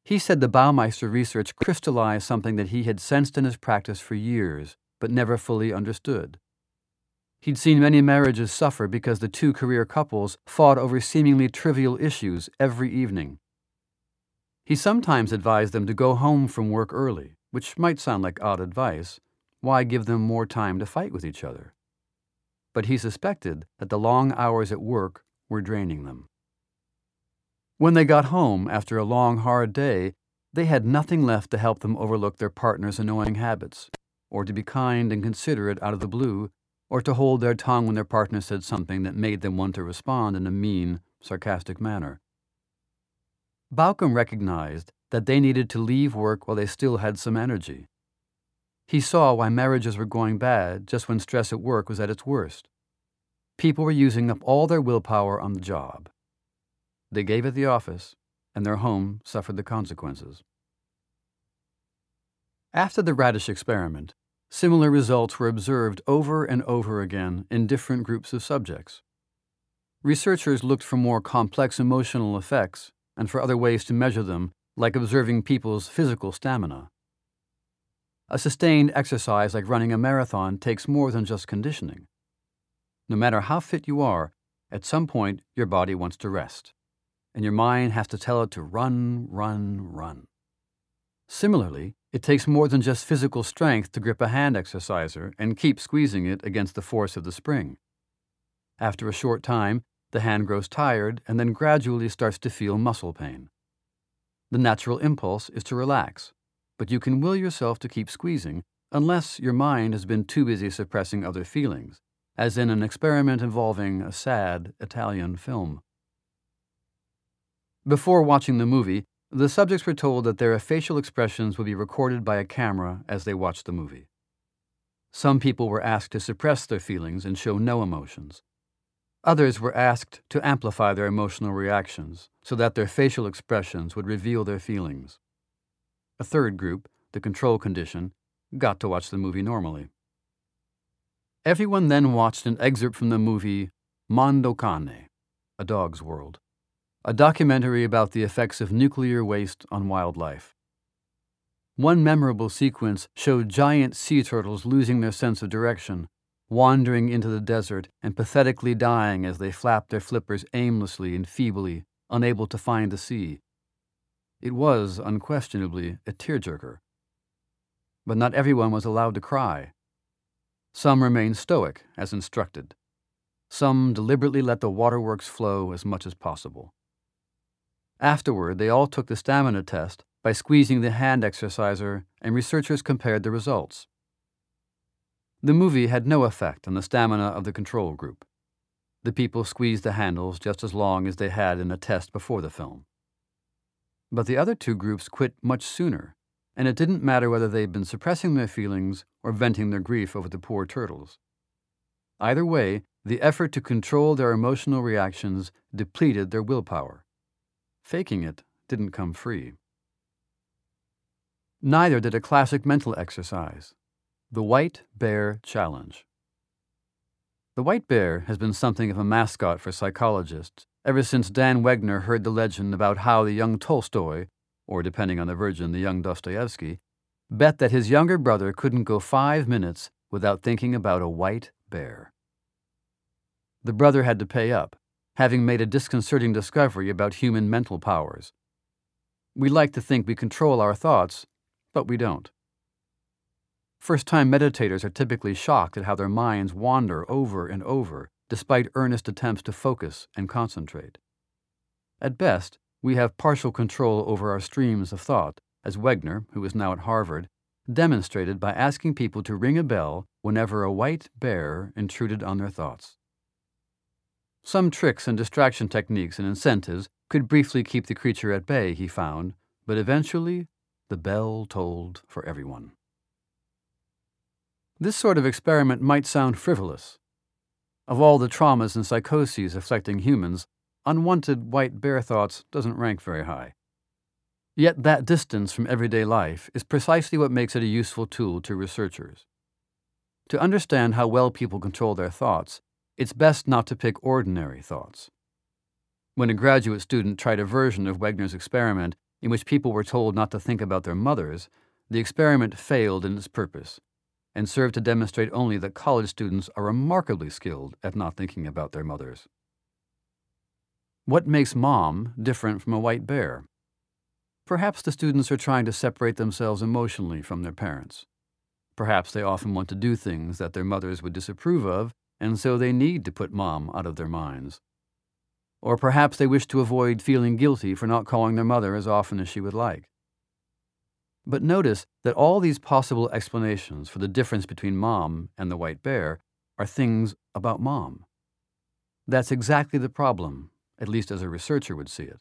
He 0.03 0.17
said 0.17 0.41
the 0.41 0.49
Baumeister 0.49 1.11
research 1.11 1.55
crystallized 1.55 2.25
something 2.25 2.55
that 2.55 2.69
he 2.69 2.83
had 2.83 2.99
sensed 2.99 3.37
in 3.37 3.45
his 3.45 3.57
practice 3.57 3.99
for 3.99 4.15
years, 4.15 4.75
but 4.99 5.11
never 5.11 5.37
fully 5.37 5.71
understood. 5.71 6.39
He'd 7.41 7.57
seen 7.57 7.79
many 7.79 8.01
marriages 8.01 8.51
suffer 8.51 8.87
because 8.87 9.19
the 9.19 9.27
two 9.27 9.53
career 9.53 9.85
couples 9.85 10.37
fought 10.47 10.77
over 10.77 10.99
seemingly 10.99 11.49
trivial 11.49 11.97
issues 12.01 12.49
every 12.59 12.91
evening. 12.91 13.37
He 14.65 14.75
sometimes 14.75 15.31
advised 15.31 15.73
them 15.73 15.85
to 15.85 15.93
go 15.93 16.15
home 16.15 16.47
from 16.47 16.71
work 16.71 16.91
early, 16.91 17.35
which 17.51 17.77
might 17.77 17.99
sound 17.99 18.23
like 18.23 18.41
odd 18.41 18.59
advice. 18.59 19.19
Why 19.61 19.83
give 19.83 20.05
them 20.07 20.21
more 20.21 20.45
time 20.45 20.79
to 20.79 20.85
fight 20.85 21.11
with 21.11 21.23
each 21.23 21.43
other? 21.43 21.73
But 22.77 22.85
he 22.85 22.99
suspected 22.99 23.65
that 23.79 23.89
the 23.89 23.97
long 23.97 24.33
hours 24.33 24.71
at 24.71 24.79
work 24.79 25.23
were 25.49 25.63
draining 25.63 26.03
them. 26.03 26.27
When 27.79 27.95
they 27.95 28.05
got 28.05 28.25
home 28.25 28.69
after 28.69 28.99
a 28.99 29.03
long, 29.03 29.39
hard 29.39 29.73
day, 29.73 30.13
they 30.53 30.65
had 30.65 30.85
nothing 30.85 31.23
left 31.23 31.49
to 31.49 31.57
help 31.57 31.79
them 31.79 31.97
overlook 31.97 32.37
their 32.37 32.51
partner's 32.51 32.99
annoying 32.99 33.33
habits, 33.33 33.89
or 34.29 34.45
to 34.45 34.53
be 34.53 34.61
kind 34.61 35.11
and 35.11 35.23
considerate 35.23 35.81
out 35.81 35.95
of 35.95 36.01
the 36.01 36.07
blue 36.07 36.51
or 36.87 37.01
to 37.01 37.15
hold 37.15 37.41
their 37.41 37.55
tongue 37.55 37.87
when 37.87 37.95
their 37.95 38.05
partner 38.05 38.41
said 38.41 38.63
something 38.63 39.01
that 39.01 39.15
made 39.15 39.41
them 39.41 39.57
want 39.57 39.73
to 39.73 39.83
respond 39.83 40.35
in 40.37 40.45
a 40.45 40.51
mean, 40.51 40.99
sarcastic 41.19 41.81
manner. 41.81 42.21
Baucom 43.73 44.13
recognized 44.13 44.91
that 45.09 45.25
they 45.25 45.39
needed 45.39 45.67
to 45.71 45.79
leave 45.79 46.13
work 46.13 46.47
while 46.47 46.57
they 46.57 46.67
still 46.67 46.97
had 46.97 47.17
some 47.17 47.37
energy. 47.37 47.87
He 48.87 49.01
saw 49.01 49.33
why 49.33 49.49
marriages 49.49 49.97
were 49.97 50.05
going 50.05 50.37
bad 50.37 50.87
just 50.87 51.09
when 51.09 51.19
stress 51.19 51.51
at 51.51 51.59
work 51.59 51.89
was 51.89 51.99
at 51.99 52.09
its 52.09 52.25
worst. 52.25 52.69
People 53.57 53.83
were 53.83 53.91
using 53.91 54.31
up 54.31 54.39
all 54.43 54.65
their 54.65 54.81
willpower 54.81 55.41
on 55.41 55.53
the 55.53 55.59
job. 55.59 56.09
They 57.11 57.23
gave 57.23 57.45
at 57.45 57.53
the 57.53 57.65
office, 57.65 58.15
and 58.55 58.65
their 58.65 58.77
home 58.77 59.19
suffered 59.25 59.57
the 59.57 59.63
consequences. 59.63 60.43
After 62.73 63.01
the 63.01 63.13
Radish 63.13 63.49
experiment, 63.49 64.13
similar 64.49 64.89
results 64.89 65.37
were 65.37 65.47
observed 65.47 66.01
over 66.07 66.45
and 66.45 66.63
over 66.63 67.01
again 67.01 67.45
in 67.51 67.67
different 67.67 68.03
groups 68.03 68.31
of 68.31 68.43
subjects. 68.43 69.01
Researchers 70.03 70.63
looked 70.63 70.83
for 70.83 70.95
more 70.95 71.19
complex 71.19 71.79
emotional 71.79 72.37
effects 72.37 72.91
and 73.17 73.29
for 73.29 73.41
other 73.41 73.57
ways 73.57 73.83
to 73.85 73.93
measure 73.93 74.23
them, 74.23 74.53
like 74.77 74.95
observing 74.95 75.43
people's 75.43 75.89
physical 75.89 76.31
stamina. 76.31 76.89
A 78.29 78.37
sustained 78.37 78.91
exercise 78.93 79.53
like 79.53 79.69
running 79.69 79.93
a 79.93 79.97
marathon 79.97 80.57
takes 80.57 80.87
more 80.87 81.11
than 81.11 81.23
just 81.23 81.47
conditioning. 81.47 82.07
No 83.07 83.15
matter 83.15 83.39
how 83.39 83.61
fit 83.61 83.87
you 83.87 84.01
are, 84.01 84.33
at 84.69 84.83
some 84.83 85.07
point 85.07 85.41
your 85.55 85.65
body 85.65 85.95
wants 85.95 86.17
to 86.17 86.29
rest, 86.29 86.73
and 87.33 87.45
your 87.45 87.53
mind 87.53 87.93
has 87.93 88.05
to 88.07 88.17
tell 88.17 88.43
it 88.43 88.51
to 88.51 88.61
run, 88.61 89.27
run, 89.29 89.79
run. 89.79 90.27
Similarly, 91.29 91.95
it 92.11 92.21
takes 92.21 92.47
more 92.47 92.67
than 92.67 92.81
just 92.81 93.05
physical 93.05 93.43
strength 93.43 93.93
to 93.93 94.01
grip 94.01 94.19
a 94.19 94.27
hand 94.27 94.57
exerciser 94.57 95.31
and 95.39 95.57
keep 95.57 95.79
squeezing 95.79 96.25
it 96.25 96.43
against 96.45 96.75
the 96.75 96.81
force 96.81 97.15
of 97.15 97.23
the 97.23 97.31
spring. 97.31 97.77
After 98.77 99.07
a 99.07 99.13
short 99.13 99.41
time, 99.41 99.83
the 100.11 100.19
hand 100.19 100.47
grows 100.47 100.67
tired 100.67 101.21
and 101.27 101.39
then 101.39 101.53
gradually 101.53 102.09
starts 102.09 102.37
to 102.39 102.49
feel 102.49 102.77
muscle 102.77 103.13
pain. 103.13 103.49
The 104.51 104.57
natural 104.57 104.97
impulse 104.99 105.49
is 105.49 105.63
to 105.65 105.75
relax, 105.75 106.33
but 106.77 106.91
you 106.91 106.99
can 106.99 107.19
will 107.19 107.35
yourself 107.35 107.79
to 107.79 107.89
keep 107.89 108.09
squeezing 108.09 108.63
unless 108.91 109.39
your 109.39 109.53
mind 109.53 109.93
has 109.93 110.05
been 110.05 110.23
too 110.23 110.45
busy 110.45 110.69
suppressing 110.69 111.25
other 111.25 111.43
feelings, 111.43 111.99
as 112.37 112.57
in 112.57 112.69
an 112.69 112.83
experiment 112.83 113.41
involving 113.41 114.01
a 114.01 114.11
sad 114.11 114.73
Italian 114.79 115.35
film. 115.35 115.81
Before 117.85 118.21
watching 118.21 118.57
the 118.57 118.65
movie, 118.65 119.03
the 119.31 119.49
subjects 119.49 119.85
were 119.85 119.93
told 119.93 120.23
that 120.23 120.37
their 120.37 120.57
facial 120.59 120.97
expressions 120.97 121.57
would 121.57 121.65
be 121.65 121.75
recorded 121.75 122.23
by 122.23 122.37
a 122.37 122.45
camera 122.45 123.03
as 123.09 123.23
they 123.23 123.33
watched 123.33 123.65
the 123.65 123.71
movie. 123.71 124.07
Some 125.11 125.39
people 125.39 125.67
were 125.67 125.83
asked 125.83 126.11
to 126.11 126.19
suppress 126.19 126.65
their 126.65 126.79
feelings 126.79 127.25
and 127.25 127.37
show 127.37 127.57
no 127.57 127.81
emotions. 127.81 128.43
Others 129.23 129.59
were 129.59 129.75
asked 129.75 130.21
to 130.29 130.45
amplify 130.47 130.93
their 130.93 131.05
emotional 131.05 131.51
reactions 131.51 132.29
so 132.41 132.55
that 132.55 132.75
their 132.75 132.87
facial 132.87 133.25
expressions 133.25 133.95
would 133.95 134.07
reveal 134.07 134.45
their 134.45 134.59
feelings. 134.59 135.19
A 136.19 136.23
third 136.23 136.57
group, 136.57 136.89
the 137.11 137.19
control 137.19 137.59
condition, 137.59 138.11
got 138.57 138.79
to 138.79 138.89
watch 138.89 139.11
the 139.11 139.19
movie 139.19 139.43
normally. 139.43 139.89
Everyone 141.45 141.89
then 141.89 142.13
watched 142.13 142.47
an 142.47 142.57
excerpt 142.59 142.95
from 142.95 143.09
the 143.09 143.19
movie 143.19 143.69
Mondo 144.09 144.55
Cane, 144.55 145.09
A 145.59 145.63
Dog's 145.63 146.01
World, 146.01 146.39
a 147.05 147.13
documentary 147.13 147.83
about 147.83 148.11
the 148.11 148.23
effects 148.23 148.61
of 148.61 148.71
nuclear 148.71 149.23
waste 149.23 149.65
on 149.69 149.89
wildlife. 149.89 150.55
One 151.75 152.03
memorable 152.03 152.49
sequence 152.49 153.07
showed 153.15 153.49
giant 153.49 153.95
sea 153.95 154.23
turtles 154.23 154.65
losing 154.65 155.01
their 155.01 155.11
sense 155.11 155.43
of 155.43 155.49
direction, 155.49 156.07
wandering 156.49 157.09
into 157.09 157.27
the 157.27 157.39
desert 157.39 157.89
and 158.01 158.15
pathetically 158.15 158.73
dying 158.73 159.23
as 159.23 159.37
they 159.37 159.51
flapped 159.51 159.89
their 159.89 159.99
flippers 159.99 160.45
aimlessly 160.53 161.15
and 161.15 161.29
feebly, 161.29 161.83
unable 162.09 162.47
to 162.47 162.57
find 162.57 162.91
the 162.91 162.97
sea. 162.97 163.41
It 164.41 164.53
was, 164.53 164.99
unquestionably, 164.99 165.97
a 166.05 166.11
tearjerker. 166.13 166.77
But 168.05 168.17
not 168.17 168.33
everyone 168.33 168.71
was 168.71 168.85
allowed 168.85 169.15
to 169.15 169.21
cry. 169.21 169.73
Some 170.73 171.01
remained 171.01 171.37
stoic, 171.37 171.83
as 171.97 172.13
instructed. 172.13 172.75
Some 173.49 173.93
deliberately 173.93 174.41
let 174.41 174.61
the 174.61 174.69
waterworks 174.69 175.27
flow 175.27 175.71
as 175.71 175.85
much 175.85 176.05
as 176.05 176.13
possible. 176.13 176.73
Afterward, 177.99 178.57
they 178.57 178.69
all 178.69 178.87
took 178.87 179.07
the 179.07 179.15
stamina 179.15 179.63
test 179.63 180.03
by 180.23 180.33
squeezing 180.33 180.81
the 180.81 180.91
hand 180.91 181.23
exerciser, 181.23 182.05
and 182.21 182.35
researchers 182.35 182.81
compared 182.81 183.23
the 183.23 183.31
results. 183.31 183.87
The 185.41 185.53
movie 185.53 185.87
had 185.87 186.05
no 186.05 186.23
effect 186.23 186.67
on 186.67 186.73
the 186.73 186.81
stamina 186.81 187.27
of 187.27 187.43
the 187.43 187.53
control 187.53 187.93
group. 187.93 188.25
The 189.03 189.13
people 189.13 189.43
squeezed 189.43 189.83
the 189.83 189.93
handles 189.93 190.39
just 190.39 190.63
as 190.63 190.73
long 190.73 191.07
as 191.07 191.15
they 191.15 191.29
had 191.29 191.59
in 191.59 191.71
a 191.71 191.77
test 191.77 192.11
before 192.11 192.41
the 192.41 192.49
film. 192.49 192.86
But 194.11 194.25
the 194.25 194.37
other 194.37 194.55
two 194.55 194.75
groups 194.75 195.09
quit 195.09 195.33
much 195.41 195.63
sooner, 195.63 196.15
and 196.55 196.67
it 196.67 196.75
didn't 196.75 197.03
matter 197.03 197.29
whether 197.29 197.47
they'd 197.47 197.71
been 197.71 197.85
suppressing 197.85 198.35
their 198.35 198.47
feelings 198.47 199.05
or 199.23 199.31
venting 199.31 199.69
their 199.69 199.79
grief 199.79 200.15
over 200.15 200.29
the 200.29 200.39
poor 200.39 200.65
turtles. 200.65 201.17
Either 202.19 202.45
way, 202.45 202.83
the 203.03 203.21
effort 203.21 203.51
to 203.53 203.61
control 203.61 204.15
their 204.15 204.31
emotional 204.31 204.81
reactions 204.81 205.51
depleted 205.73 206.31
their 206.31 206.41
willpower. 206.41 207.05
Faking 207.83 208.23
it 208.23 208.43
didn't 208.67 208.91
come 208.91 209.13
free. 209.13 209.53
Neither 211.61 211.99
did 211.99 212.13
a 212.13 212.21
classic 212.21 212.65
mental 212.65 212.93
exercise, 212.97 213.73
the 214.31 214.43
White 214.43 214.83
Bear 214.95 215.39
Challenge. 215.43 216.05
The 217.55 217.63
white 217.63 217.87
bear 217.87 218.21
has 218.27 218.37
been 218.37 218.53
something 218.53 218.91
of 218.91 218.99
a 218.99 219.03
mascot 219.03 219.59
for 219.59 219.71
psychologists 219.71 220.67
ever 220.87 221.03
since 221.03 221.29
Dan 221.29 221.63
Wegner 221.63 222.03
heard 222.03 222.23
the 222.23 222.29
legend 222.29 222.73
about 222.73 222.99
how 222.99 223.25
the 223.25 223.33
young 223.33 223.59
Tolstoy, 223.59 224.27
or 224.65 224.81
depending 224.81 225.19
on 225.19 225.27
the 225.27 225.35
virgin, 225.35 225.73
the 225.73 225.79
young 225.79 226.01
Dostoevsky, 226.01 226.79
bet 227.29 227.57
that 227.57 227.71
his 227.71 227.89
younger 227.89 228.17
brother 228.17 228.53
couldn't 228.53 228.85
go 228.85 228.97
five 228.97 229.49
minutes 229.49 229.89
without 230.09 230.41
thinking 230.41 230.73
about 230.73 231.01
a 231.01 231.09
white 231.09 231.51
bear. 231.69 232.13
The 233.65 233.73
brother 233.73 234.03
had 234.03 234.17
to 234.19 234.25
pay 234.25 234.53
up, 234.53 234.77
having 235.17 235.45
made 235.45 235.59
a 235.59 235.65
disconcerting 235.65 236.31
discovery 236.31 236.89
about 236.89 237.15
human 237.15 237.49
mental 237.49 237.79
powers. 237.79 238.31
We 239.35 239.49
like 239.49 239.73
to 239.73 239.81
think 239.81 240.07
we 240.07 240.15
control 240.15 240.61
our 240.61 240.73
thoughts, 240.73 241.25
but 241.73 241.87
we 241.89 241.97
don't. 241.97 242.31
First 243.81 244.07
time 244.07 244.31
meditators 244.31 244.85
are 244.85 244.89
typically 244.89 245.33
shocked 245.33 245.75
at 245.75 245.83
how 245.83 245.95
their 245.95 246.07
minds 246.07 246.53
wander 246.53 247.09
over 247.11 247.45
and 247.45 247.61
over 247.63 248.09
despite 248.29 248.69
earnest 248.75 249.07
attempts 249.07 249.41
to 249.43 249.51
focus 249.51 250.07
and 250.15 250.29
concentrate. 250.29 250.97
At 252.01 252.17
best, 252.17 252.59
we 252.81 252.95
have 252.95 253.17
partial 253.17 253.51
control 253.51 254.03
over 254.07 254.31
our 254.31 254.39
streams 254.39 254.93
of 254.93 255.01
thought, 255.01 255.41
as 255.63 255.77
Wegner, 255.77 256.25
who 256.33 256.43
is 256.45 256.55
now 256.55 256.71
at 256.71 256.79
Harvard, 256.79 257.27
demonstrated 257.71 258.39
by 258.39 258.51
asking 258.51 258.95
people 258.95 259.23
to 259.23 259.35
ring 259.35 259.57
a 259.57 259.63
bell 259.63 260.05
whenever 260.21 260.63
a 260.63 260.71
white 260.71 261.09
bear 261.17 261.73
intruded 261.75 262.23
on 262.23 262.37
their 262.37 262.49
thoughts. 262.49 262.97
Some 264.43 264.71
tricks 264.71 265.07
and 265.07 265.17
distraction 265.17 265.67
techniques 265.67 266.19
and 266.19 266.27
incentives 266.27 266.87
could 267.09 267.27
briefly 267.27 267.63
keep 267.63 267.87
the 267.87 267.95
creature 267.95 268.31
at 268.31 268.45
bay, 268.45 268.73
he 268.73 268.87
found, 268.87 269.33
but 269.65 269.77
eventually 269.77 270.47
the 270.89 270.97
bell 270.97 271.45
tolled 271.49 272.01
for 272.07 272.25
everyone. 272.25 272.71
This 274.79 274.95
sort 274.95 275.17
of 275.17 275.25
experiment 275.25 275.81
might 275.81 276.05
sound 276.05 276.37
frivolous, 276.37 276.97
of 277.87 278.01
all 278.01 278.17
the 278.17 278.27
traumas 278.27 278.75
and 278.75 278.85
psychoses 278.85 279.55
affecting 279.55 279.99
humans, 279.99 280.45
unwanted 280.85 281.51
white 281.51 281.79
bear 281.79 282.01
thoughts 282.01 282.43
doesn't 282.51 282.77
rank 282.77 283.01
very 283.01 283.25
high. 283.25 283.53
Yet 284.55 284.83
that 284.83 285.05
distance 285.05 285.53
from 285.53 285.67
everyday 285.67 286.03
life 286.03 286.49
is 286.53 286.63
precisely 286.63 287.17
what 287.17 287.31
makes 287.31 287.55
it 287.55 287.63
a 287.63 287.67
useful 287.67 288.07
tool 288.07 288.41
to 288.41 288.55
researchers. 288.55 289.25
To 290.29 290.39
understand 290.39 290.95
how 290.95 291.07
well 291.07 291.31
people 291.31 291.59
control 291.59 291.95
their 291.95 292.09
thoughts, 292.09 292.61
it's 292.97 293.13
best 293.13 293.47
not 293.47 293.67
to 293.67 293.75
pick 293.75 294.03
ordinary 294.03 294.61
thoughts. 294.61 295.09
When 296.15 296.29
a 296.29 296.33
graduate 296.33 296.81
student 296.81 297.19
tried 297.19 297.39
a 297.39 297.45
version 297.45 297.87
of 297.87 297.99
Wegner's 297.99 298.33
experiment 298.33 298.95
in 299.21 299.29
which 299.29 299.45
people 299.45 299.71
were 299.71 299.83
told 299.83 300.15
not 300.15 300.31
to 300.31 300.39
think 300.39 300.59
about 300.59 300.83
their 300.83 300.95
mothers, 300.95 301.47
the 301.89 301.99
experiment 301.99 302.57
failed 302.57 303.05
in 303.05 303.15
its 303.15 303.27
purpose 303.27 303.79
and 304.37 304.47
serve 304.47 304.71
to 304.71 304.79
demonstrate 304.79 305.31
only 305.33 305.57
that 305.57 305.73
college 305.73 306.09
students 306.09 306.47
are 306.55 306.65
remarkably 306.65 307.27
skilled 307.27 307.75
at 307.81 307.95
not 307.95 308.15
thinking 308.15 308.45
about 308.45 308.71
their 308.71 308.83
mothers. 308.83 309.27
What 311.05 311.25
makes 311.25 311.55
mom 311.55 312.13
different 312.21 312.61
from 312.61 312.73
a 312.73 312.79
white 312.79 313.07
bear? 313.07 313.45
Perhaps 314.45 314.83
the 314.83 314.91
students 314.91 315.31
are 315.31 315.37
trying 315.37 315.65
to 315.65 315.73
separate 315.73 316.17
themselves 316.17 316.61
emotionally 316.61 317.23
from 317.23 317.41
their 317.41 317.51
parents. 317.51 318.05
Perhaps 318.75 319.11
they 319.11 319.23
often 319.23 319.55
want 319.55 319.69
to 319.69 319.75
do 319.75 319.95
things 319.95 320.37
that 320.37 320.53
their 320.53 320.63
mothers 320.63 321.01
would 321.01 321.13
disapprove 321.13 321.65
of, 321.65 321.91
and 322.19 322.37
so 322.37 322.59
they 322.59 322.71
need 322.71 323.03
to 323.05 323.11
put 323.11 323.33
mom 323.33 323.71
out 323.73 323.87
of 323.87 323.95
their 323.95 324.07
minds. 324.07 324.59
Or 325.63 325.77
perhaps 325.77 326.17
they 326.17 326.27
wish 326.27 326.45
to 326.47 326.61
avoid 326.61 327.01
feeling 327.01 327.37
guilty 327.37 327.73
for 327.73 327.87
not 327.87 328.05
calling 328.05 328.35
their 328.35 328.45
mother 328.45 328.75
as 328.75 328.87
often 328.87 329.19
as 329.19 329.27
she 329.27 329.41
would 329.41 329.55
like. 329.55 329.89
But 331.29 331.43
notice 331.43 331.85
that 332.05 332.15
all 332.15 332.39
these 332.39 332.57
possible 332.57 333.09
explanations 333.09 333.89
for 333.89 333.99
the 333.99 334.07
difference 334.07 334.45
between 334.45 334.77
mom 334.77 335.27
and 335.37 335.51
the 335.51 335.57
white 335.57 335.83
bear 335.83 336.21
are 336.57 336.65
things 336.65 337.15
about 337.35 337.59
mom. 337.59 338.05
That's 339.05 339.29
exactly 339.29 339.77
the 339.77 339.89
problem, 339.89 340.51
at 340.79 340.87
least 340.87 341.11
as 341.11 341.21
a 341.21 341.27
researcher 341.27 341.75
would 341.75 341.89
see 341.89 342.03
it. 342.03 342.19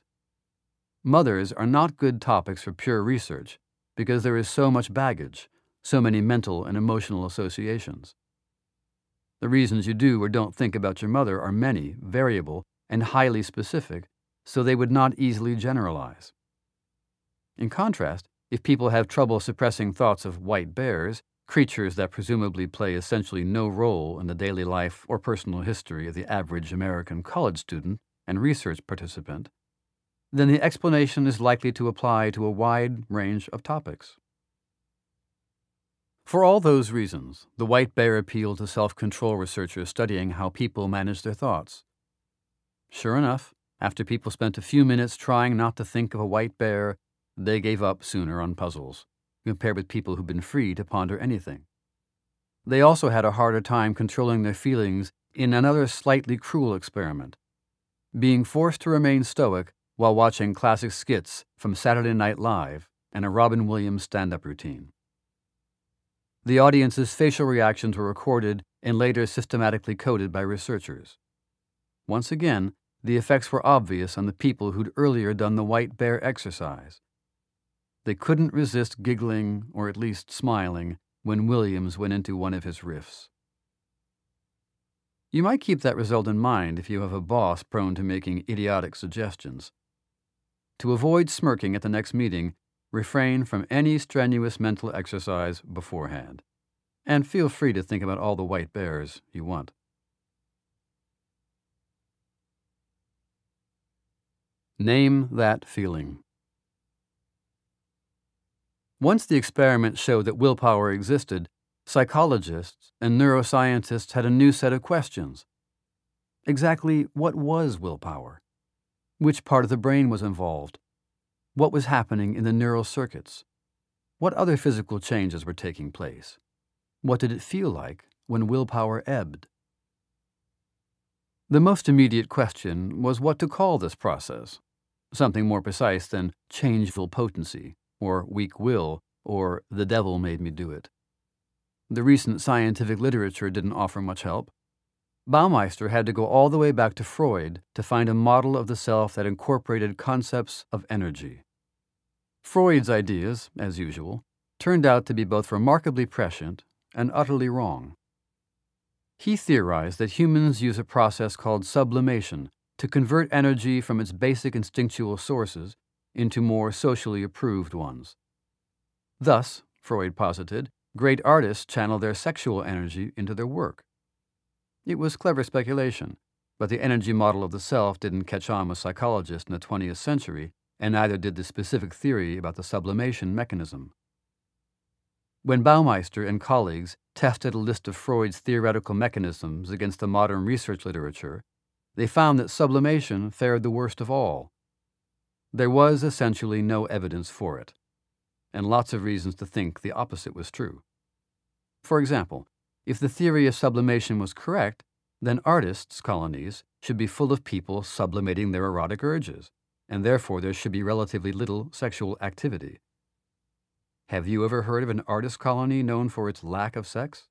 Mothers 1.05 1.53
are 1.53 1.69
not 1.69 1.97
good 1.97 2.21
topics 2.21 2.65
for 2.65 2.73
pure 2.73 3.01
research 3.01 3.61
because 3.97 4.25
there 4.25 4.37
is 4.37 4.49
so 4.49 4.73
much 4.73 4.93
baggage, 4.93 5.49
so 5.85 6.01
many 6.01 6.21
mental 6.21 6.65
and 6.65 6.77
emotional 6.77 7.25
associations. 7.25 8.17
The 9.41 9.49
reasons 9.49 9.87
you 9.87 9.95
do 9.95 10.21
or 10.21 10.29
don't 10.29 10.57
think 10.57 10.75
about 10.75 11.01
your 11.01 11.11
mother 11.11 11.41
are 11.41 11.53
many, 11.53 11.95
variable, 12.03 12.65
and 12.91 13.05
highly 13.05 13.45
specific, 13.45 14.09
so 14.45 14.65
they 14.65 14.75
would 14.75 14.91
not 14.91 15.17
easily 15.17 15.55
generalize. 15.55 16.33
In 17.57 17.71
contrast, 17.71 18.29
if 18.51 18.63
people 18.63 18.91
have 18.91 19.09
trouble 19.09 19.41
suppressing 19.41 19.93
thoughts 19.93 20.25
of 20.25 20.39
white 20.39 20.75
bears, 20.75 21.23
creatures 21.47 21.95
that 21.97 22.11
presumably 22.11 22.67
play 22.67 22.95
essentially 22.95 23.45
no 23.45 23.69
role 23.69 24.19
in 24.21 24.27
the 24.27 24.35
daily 24.35 24.65
life 24.65 25.05
or 25.09 25.19
personal 25.19 25.61
history 25.61 26.09
of 26.09 26.15
the 26.15 26.31
average 26.31 26.73
American 26.73 27.23
college 27.23 27.59
student 27.59 27.99
and 28.27 28.41
research 28.41 28.81
participant, 28.87 29.49
then 30.33 30.49
the 30.49 30.63
explanation 30.63 31.27
is 31.27 31.41
likely 31.41 31.73
to 31.73 31.89
apply 31.89 32.31
to 32.31 32.45
a 32.45 32.51
wide 32.51 33.05
range 33.09 33.49
of 33.53 33.63
topics. 33.63 34.17
For 36.25 36.43
all 36.43 36.59
those 36.59 36.91
reasons, 36.91 37.47
the 37.57 37.67
white 37.67 37.95
bear 37.95 38.19
appealed 38.19 38.59
to 38.59 38.67
self 38.67 38.97
control 38.97 39.37
researchers 39.37 39.89
studying 39.89 40.33
how 40.33 40.49
people 40.49 40.89
manage 40.89 41.23
their 41.23 41.35
thoughts. 41.35 41.85
Sure 42.91 43.17
enough, 43.17 43.55
after 43.81 44.05
people 44.05 44.33
spent 44.33 44.59
a 44.59 44.63
few 44.63 44.85
minutes 44.85 45.17
trying 45.17 45.57
not 45.57 45.77
to 45.77 45.85
think 45.85 46.15
of 46.15 46.21
a 46.21 46.27
white 46.27 46.59
bear, 46.59 46.97
they 47.37 47.61
gave 47.61 47.83
up 47.83 48.03
sooner 48.03 48.41
on 48.41 48.55
puzzles, 48.55 49.07
compared 49.45 49.77
with 49.77 49.89
people 49.89 50.17
who'd 50.17 50.27
been 50.27 50.41
free 50.41 50.75
to 50.75 50.85
ponder 50.85 51.19
anything. 51.19 51.63
They 52.65 52.81
also 52.81 53.11
had 53.11 53.25
a 53.25 53.33
harder 53.33 53.61
time 53.61 53.95
controlling 53.95 54.43
their 54.43 54.55
feelings 54.55 55.13
in 55.35 55.53
another 55.53 55.87
slightly 55.87 56.37
cruel 56.37 56.75
experiment 56.75 57.37
being 58.19 58.45
forced 58.45 58.81
to 58.81 58.91
remain 58.91 59.23
stoic 59.23 59.73
while 59.97 60.15
watching 60.15 60.55
classic 60.55 60.93
skits 60.93 61.45
from 61.59 61.75
Saturday 61.75 62.15
Night 62.15 62.39
Live 62.39 62.89
and 63.13 63.25
a 63.25 63.31
Robin 63.31 63.67
Williams 63.67 64.05
stand 64.05 64.33
up 64.33 64.45
routine. 64.45 64.91
The 66.45 66.59
audience's 66.59 67.15
facial 67.15 67.45
reactions 67.47 67.97
were 67.97 68.07
recorded 68.07 68.63
and 68.83 68.97
later 68.97 69.27
systematically 69.27 69.97
coded 69.97 70.33
by 70.33 70.41
researchers. 70.41 71.19
Once 72.07 72.31
again, 72.31 72.73
the 73.03 73.17
effects 73.17 73.53
were 73.53 73.67
obvious 73.67 74.17
on 74.17 74.27
the 74.27 74.33
people 74.33 74.73
who'd 74.73 74.93
earlier 74.97 75.35
done 75.35 75.57
the 75.57 75.65
white 75.65 75.97
bear 75.97 76.23
exercise. 76.25 77.01
They 78.07 78.15
couldn't 78.15 78.53
resist 78.53 79.03
giggling, 79.03 79.65
or 79.73 79.89
at 79.89 79.97
least 79.97 80.31
smiling, 80.31 80.99
when 81.25 81.49
Williams 81.49 81.99
went 81.99 82.13
into 82.13 82.37
one 82.37 82.55
of 82.55 82.63
his 82.63 82.79
riffs. 82.79 83.27
You 85.33 85.43
might 85.43 85.61
keep 85.61 85.81
that 85.81 85.97
result 85.97 86.29
in 86.29 86.39
mind 86.39 86.79
if 86.79 86.89
you 86.89 87.01
have 87.01 87.13
a 87.13 87.21
boss 87.21 87.65
prone 87.65 87.97
to 87.97 88.05
making 88.05 88.45
idiotic 88.49 88.95
suggestions. 88.95 89.73
To 90.79 90.93
avoid 90.93 91.29
smirking 91.29 91.75
at 91.75 91.83
the 91.83 91.89
next 91.89 92.15
meeting, 92.15 92.55
refrain 92.93 93.45
from 93.45 93.67
any 93.71 93.99
strenuous 93.99 94.61
mental 94.61 94.95
exercise 94.95 95.61
beforehand. 95.61 96.45
And 97.05 97.27
feel 97.27 97.49
free 97.49 97.73
to 97.73 97.83
think 97.83 98.05
about 98.05 98.19
all 98.19 98.37
the 98.37 98.45
white 98.45 98.73
bears 98.73 99.21
you 99.33 99.45
want. 99.45 99.73
Name 104.79 105.29
that 105.33 105.65
feeling. 105.65 106.21
Once 109.01 109.27
the 109.27 109.37
experiments 109.37 110.01
showed 110.01 110.25
that 110.25 110.39
willpower 110.39 110.91
existed, 110.91 111.49
Psychologists 111.89 112.91
and 113.01 113.19
neuroscientists 113.19 114.13
had 114.13 114.27
a 114.27 114.31
new 114.31 114.51
set 114.51 114.73
of 114.73 114.83
questions. 114.83 115.47
Exactly 116.45 117.07
what 117.13 117.37
was 117.37 117.79
willpower? 117.79 118.41
Which 119.19 119.45
part 119.45 119.65
of 119.65 119.71
the 119.71 119.77
brain 119.77 120.11
was 120.11 120.21
involved? 120.21 120.81
What 121.55 121.73
was 121.73 121.87
happening 121.87 122.35
in 122.35 122.43
the 122.43 122.53
neural 122.53 122.83
circuits? 122.83 123.45
What 124.19 124.35
other 124.35 124.57
physical 124.57 124.99
changes 124.99 125.47
were 125.47 125.53
taking 125.53 125.93
place? 125.93 126.39
What 127.03 127.21
did 127.21 127.31
it 127.31 127.41
feel 127.41 127.71
like 127.71 128.07
when 128.27 128.49
willpower 128.49 129.05
ebbed? 129.07 129.47
The 131.49 131.61
most 131.61 131.89
immediate 131.89 132.29
question 132.29 133.01
was 133.01 133.21
what 133.21 133.39
to 133.39 133.47
call 133.47 133.79
this 133.79 133.95
process, 133.95 134.59
something 135.15 135.47
more 135.47 135.63
precise 135.63 136.09
than 136.09 136.33
changeful 136.51 137.07
potency, 137.07 137.77
or 138.01 138.25
weak 138.29 138.59
will, 138.59 139.03
or 139.25 139.63
the 139.71 139.87
devil 139.87 140.19
made 140.19 140.41
me 140.41 140.51
do 140.51 140.71
it. 140.71 140.89
The 141.89 142.03
recent 142.03 142.41
scientific 142.41 142.99
literature 142.99 143.51
didn't 143.51 143.73
offer 143.73 144.01
much 144.01 144.23
help. 144.23 144.51
Baumeister 145.29 145.91
had 145.91 146.07
to 146.07 146.13
go 146.13 146.27
all 146.27 146.49
the 146.49 146.59
way 146.59 146.71
back 146.73 146.95
to 146.97 147.05
Freud 147.05 147.63
to 147.75 147.83
find 147.83 148.09
a 148.09 148.15
model 148.15 148.57
of 148.57 148.67
the 148.67 148.77
self 148.77 149.15
that 149.15 149.27
incorporated 149.27 149.97
concepts 149.97 150.65
of 150.73 150.87
energy. 150.89 151.43
Freud's 152.45 152.89
ideas, 152.89 153.51
as 153.59 153.79
usual, 153.79 154.23
turned 154.61 154.87
out 154.87 155.05
to 155.07 155.15
be 155.15 155.25
both 155.25 155.51
remarkably 155.51 156.07
prescient 156.07 156.65
and 156.95 157.11
utterly 157.13 157.49
wrong. 157.49 157.95
He 159.19 159.37
theorized 159.37 159.99
that 159.99 160.13
humans 160.13 160.63
use 160.63 160.79
a 160.79 160.85
process 160.85 161.37
called 161.37 161.65
sublimation 161.65 162.51
to 162.79 162.89
convert 162.89 163.33
energy 163.33 163.81
from 163.81 164.01
its 164.01 164.13
basic 164.13 164.55
instinctual 164.55 165.17
sources 165.17 165.77
into 166.17 166.41
more 166.41 166.73
socially 166.73 167.23
approved 167.23 167.75
ones. 167.75 168.17
Thus, 169.21 169.63
Freud 169.81 170.17
posited, 170.17 170.71
Great 170.97 171.21
artists 171.27 171.67
channel 171.67 171.99
their 171.99 172.15
sexual 172.15 172.65
energy 172.65 173.13
into 173.19 173.35
their 173.35 173.47
work. 173.47 173.85
It 174.87 174.99
was 174.99 175.19
clever 175.19 175.45
speculation, 175.45 176.17
but 176.59 176.71
the 176.71 176.81
energy 176.81 177.13
model 177.13 177.45
of 177.45 177.51
the 177.51 177.61
self 177.61 178.01
didn't 178.01 178.25
catch 178.25 178.49
on 178.49 178.69
with 178.69 178.79
psychologists 178.79 179.47
in 179.47 179.53
the 179.53 179.61
20th 179.61 179.99
century, 179.99 180.53
and 180.81 180.93
neither 180.93 181.19
did 181.19 181.37
the 181.37 181.45
specific 181.45 181.93
theory 181.93 182.39
about 182.39 182.55
the 182.55 182.63
sublimation 182.63 183.35
mechanism. 183.35 183.93
When 185.43 185.63
Baumeister 185.63 186.27
and 186.27 186.41
colleagues 186.41 186.97
tested 187.15 187.53
a 187.53 187.59
list 187.59 187.89
of 187.89 187.97
Freud's 187.97 188.39
theoretical 188.39 188.95
mechanisms 188.95 189.71
against 189.71 190.01
the 190.01 190.09
modern 190.09 190.47
research 190.47 190.87
literature, 190.87 191.43
they 191.95 192.07
found 192.07 192.39
that 192.39 192.51
sublimation 192.51 193.31
fared 193.31 193.63
the 193.63 193.71
worst 193.71 194.01
of 194.01 194.11
all. 194.11 194.51
There 195.57 195.71
was 195.71 196.05
essentially 196.05 196.61
no 196.61 196.85
evidence 196.85 197.31
for 197.31 197.59
it, 197.59 197.73
and 198.53 198.67
lots 198.67 198.93
of 198.93 199.05
reasons 199.05 199.35
to 199.37 199.47
think 199.47 199.81
the 199.81 199.91
opposite 199.91 200.35
was 200.35 200.51
true. 200.51 200.83
For 201.83 201.99
example, 201.99 202.47
if 202.85 202.99
the 202.99 203.09
theory 203.09 203.47
of 203.47 203.55
sublimation 203.55 204.19
was 204.19 204.35
correct, 204.35 204.85
then 205.23 205.41
artists' 205.47 206.03
colonies 206.03 206.63
should 206.83 206.99
be 206.99 207.07
full 207.07 207.33
of 207.33 207.43
people 207.43 207.83
sublimating 207.83 208.53
their 208.53 208.67
erotic 208.67 209.03
urges, 209.03 209.51
and 209.89 210.05
therefore 210.05 210.43
there 210.43 210.53
should 210.53 210.73
be 210.73 210.83
relatively 210.83 211.33
little 211.33 211.71
sexual 211.73 212.19
activity. 212.21 212.81
Have 214.11 214.29
you 214.29 214.45
ever 214.45 214.65
heard 214.65 214.83
of 214.83 214.91
an 214.91 215.05
artist 215.07 215.39
colony 215.39 215.83
known 215.83 216.11
for 216.11 216.29
its 216.29 216.45
lack 216.45 216.77
of 216.77 216.87
sex? 216.87 217.29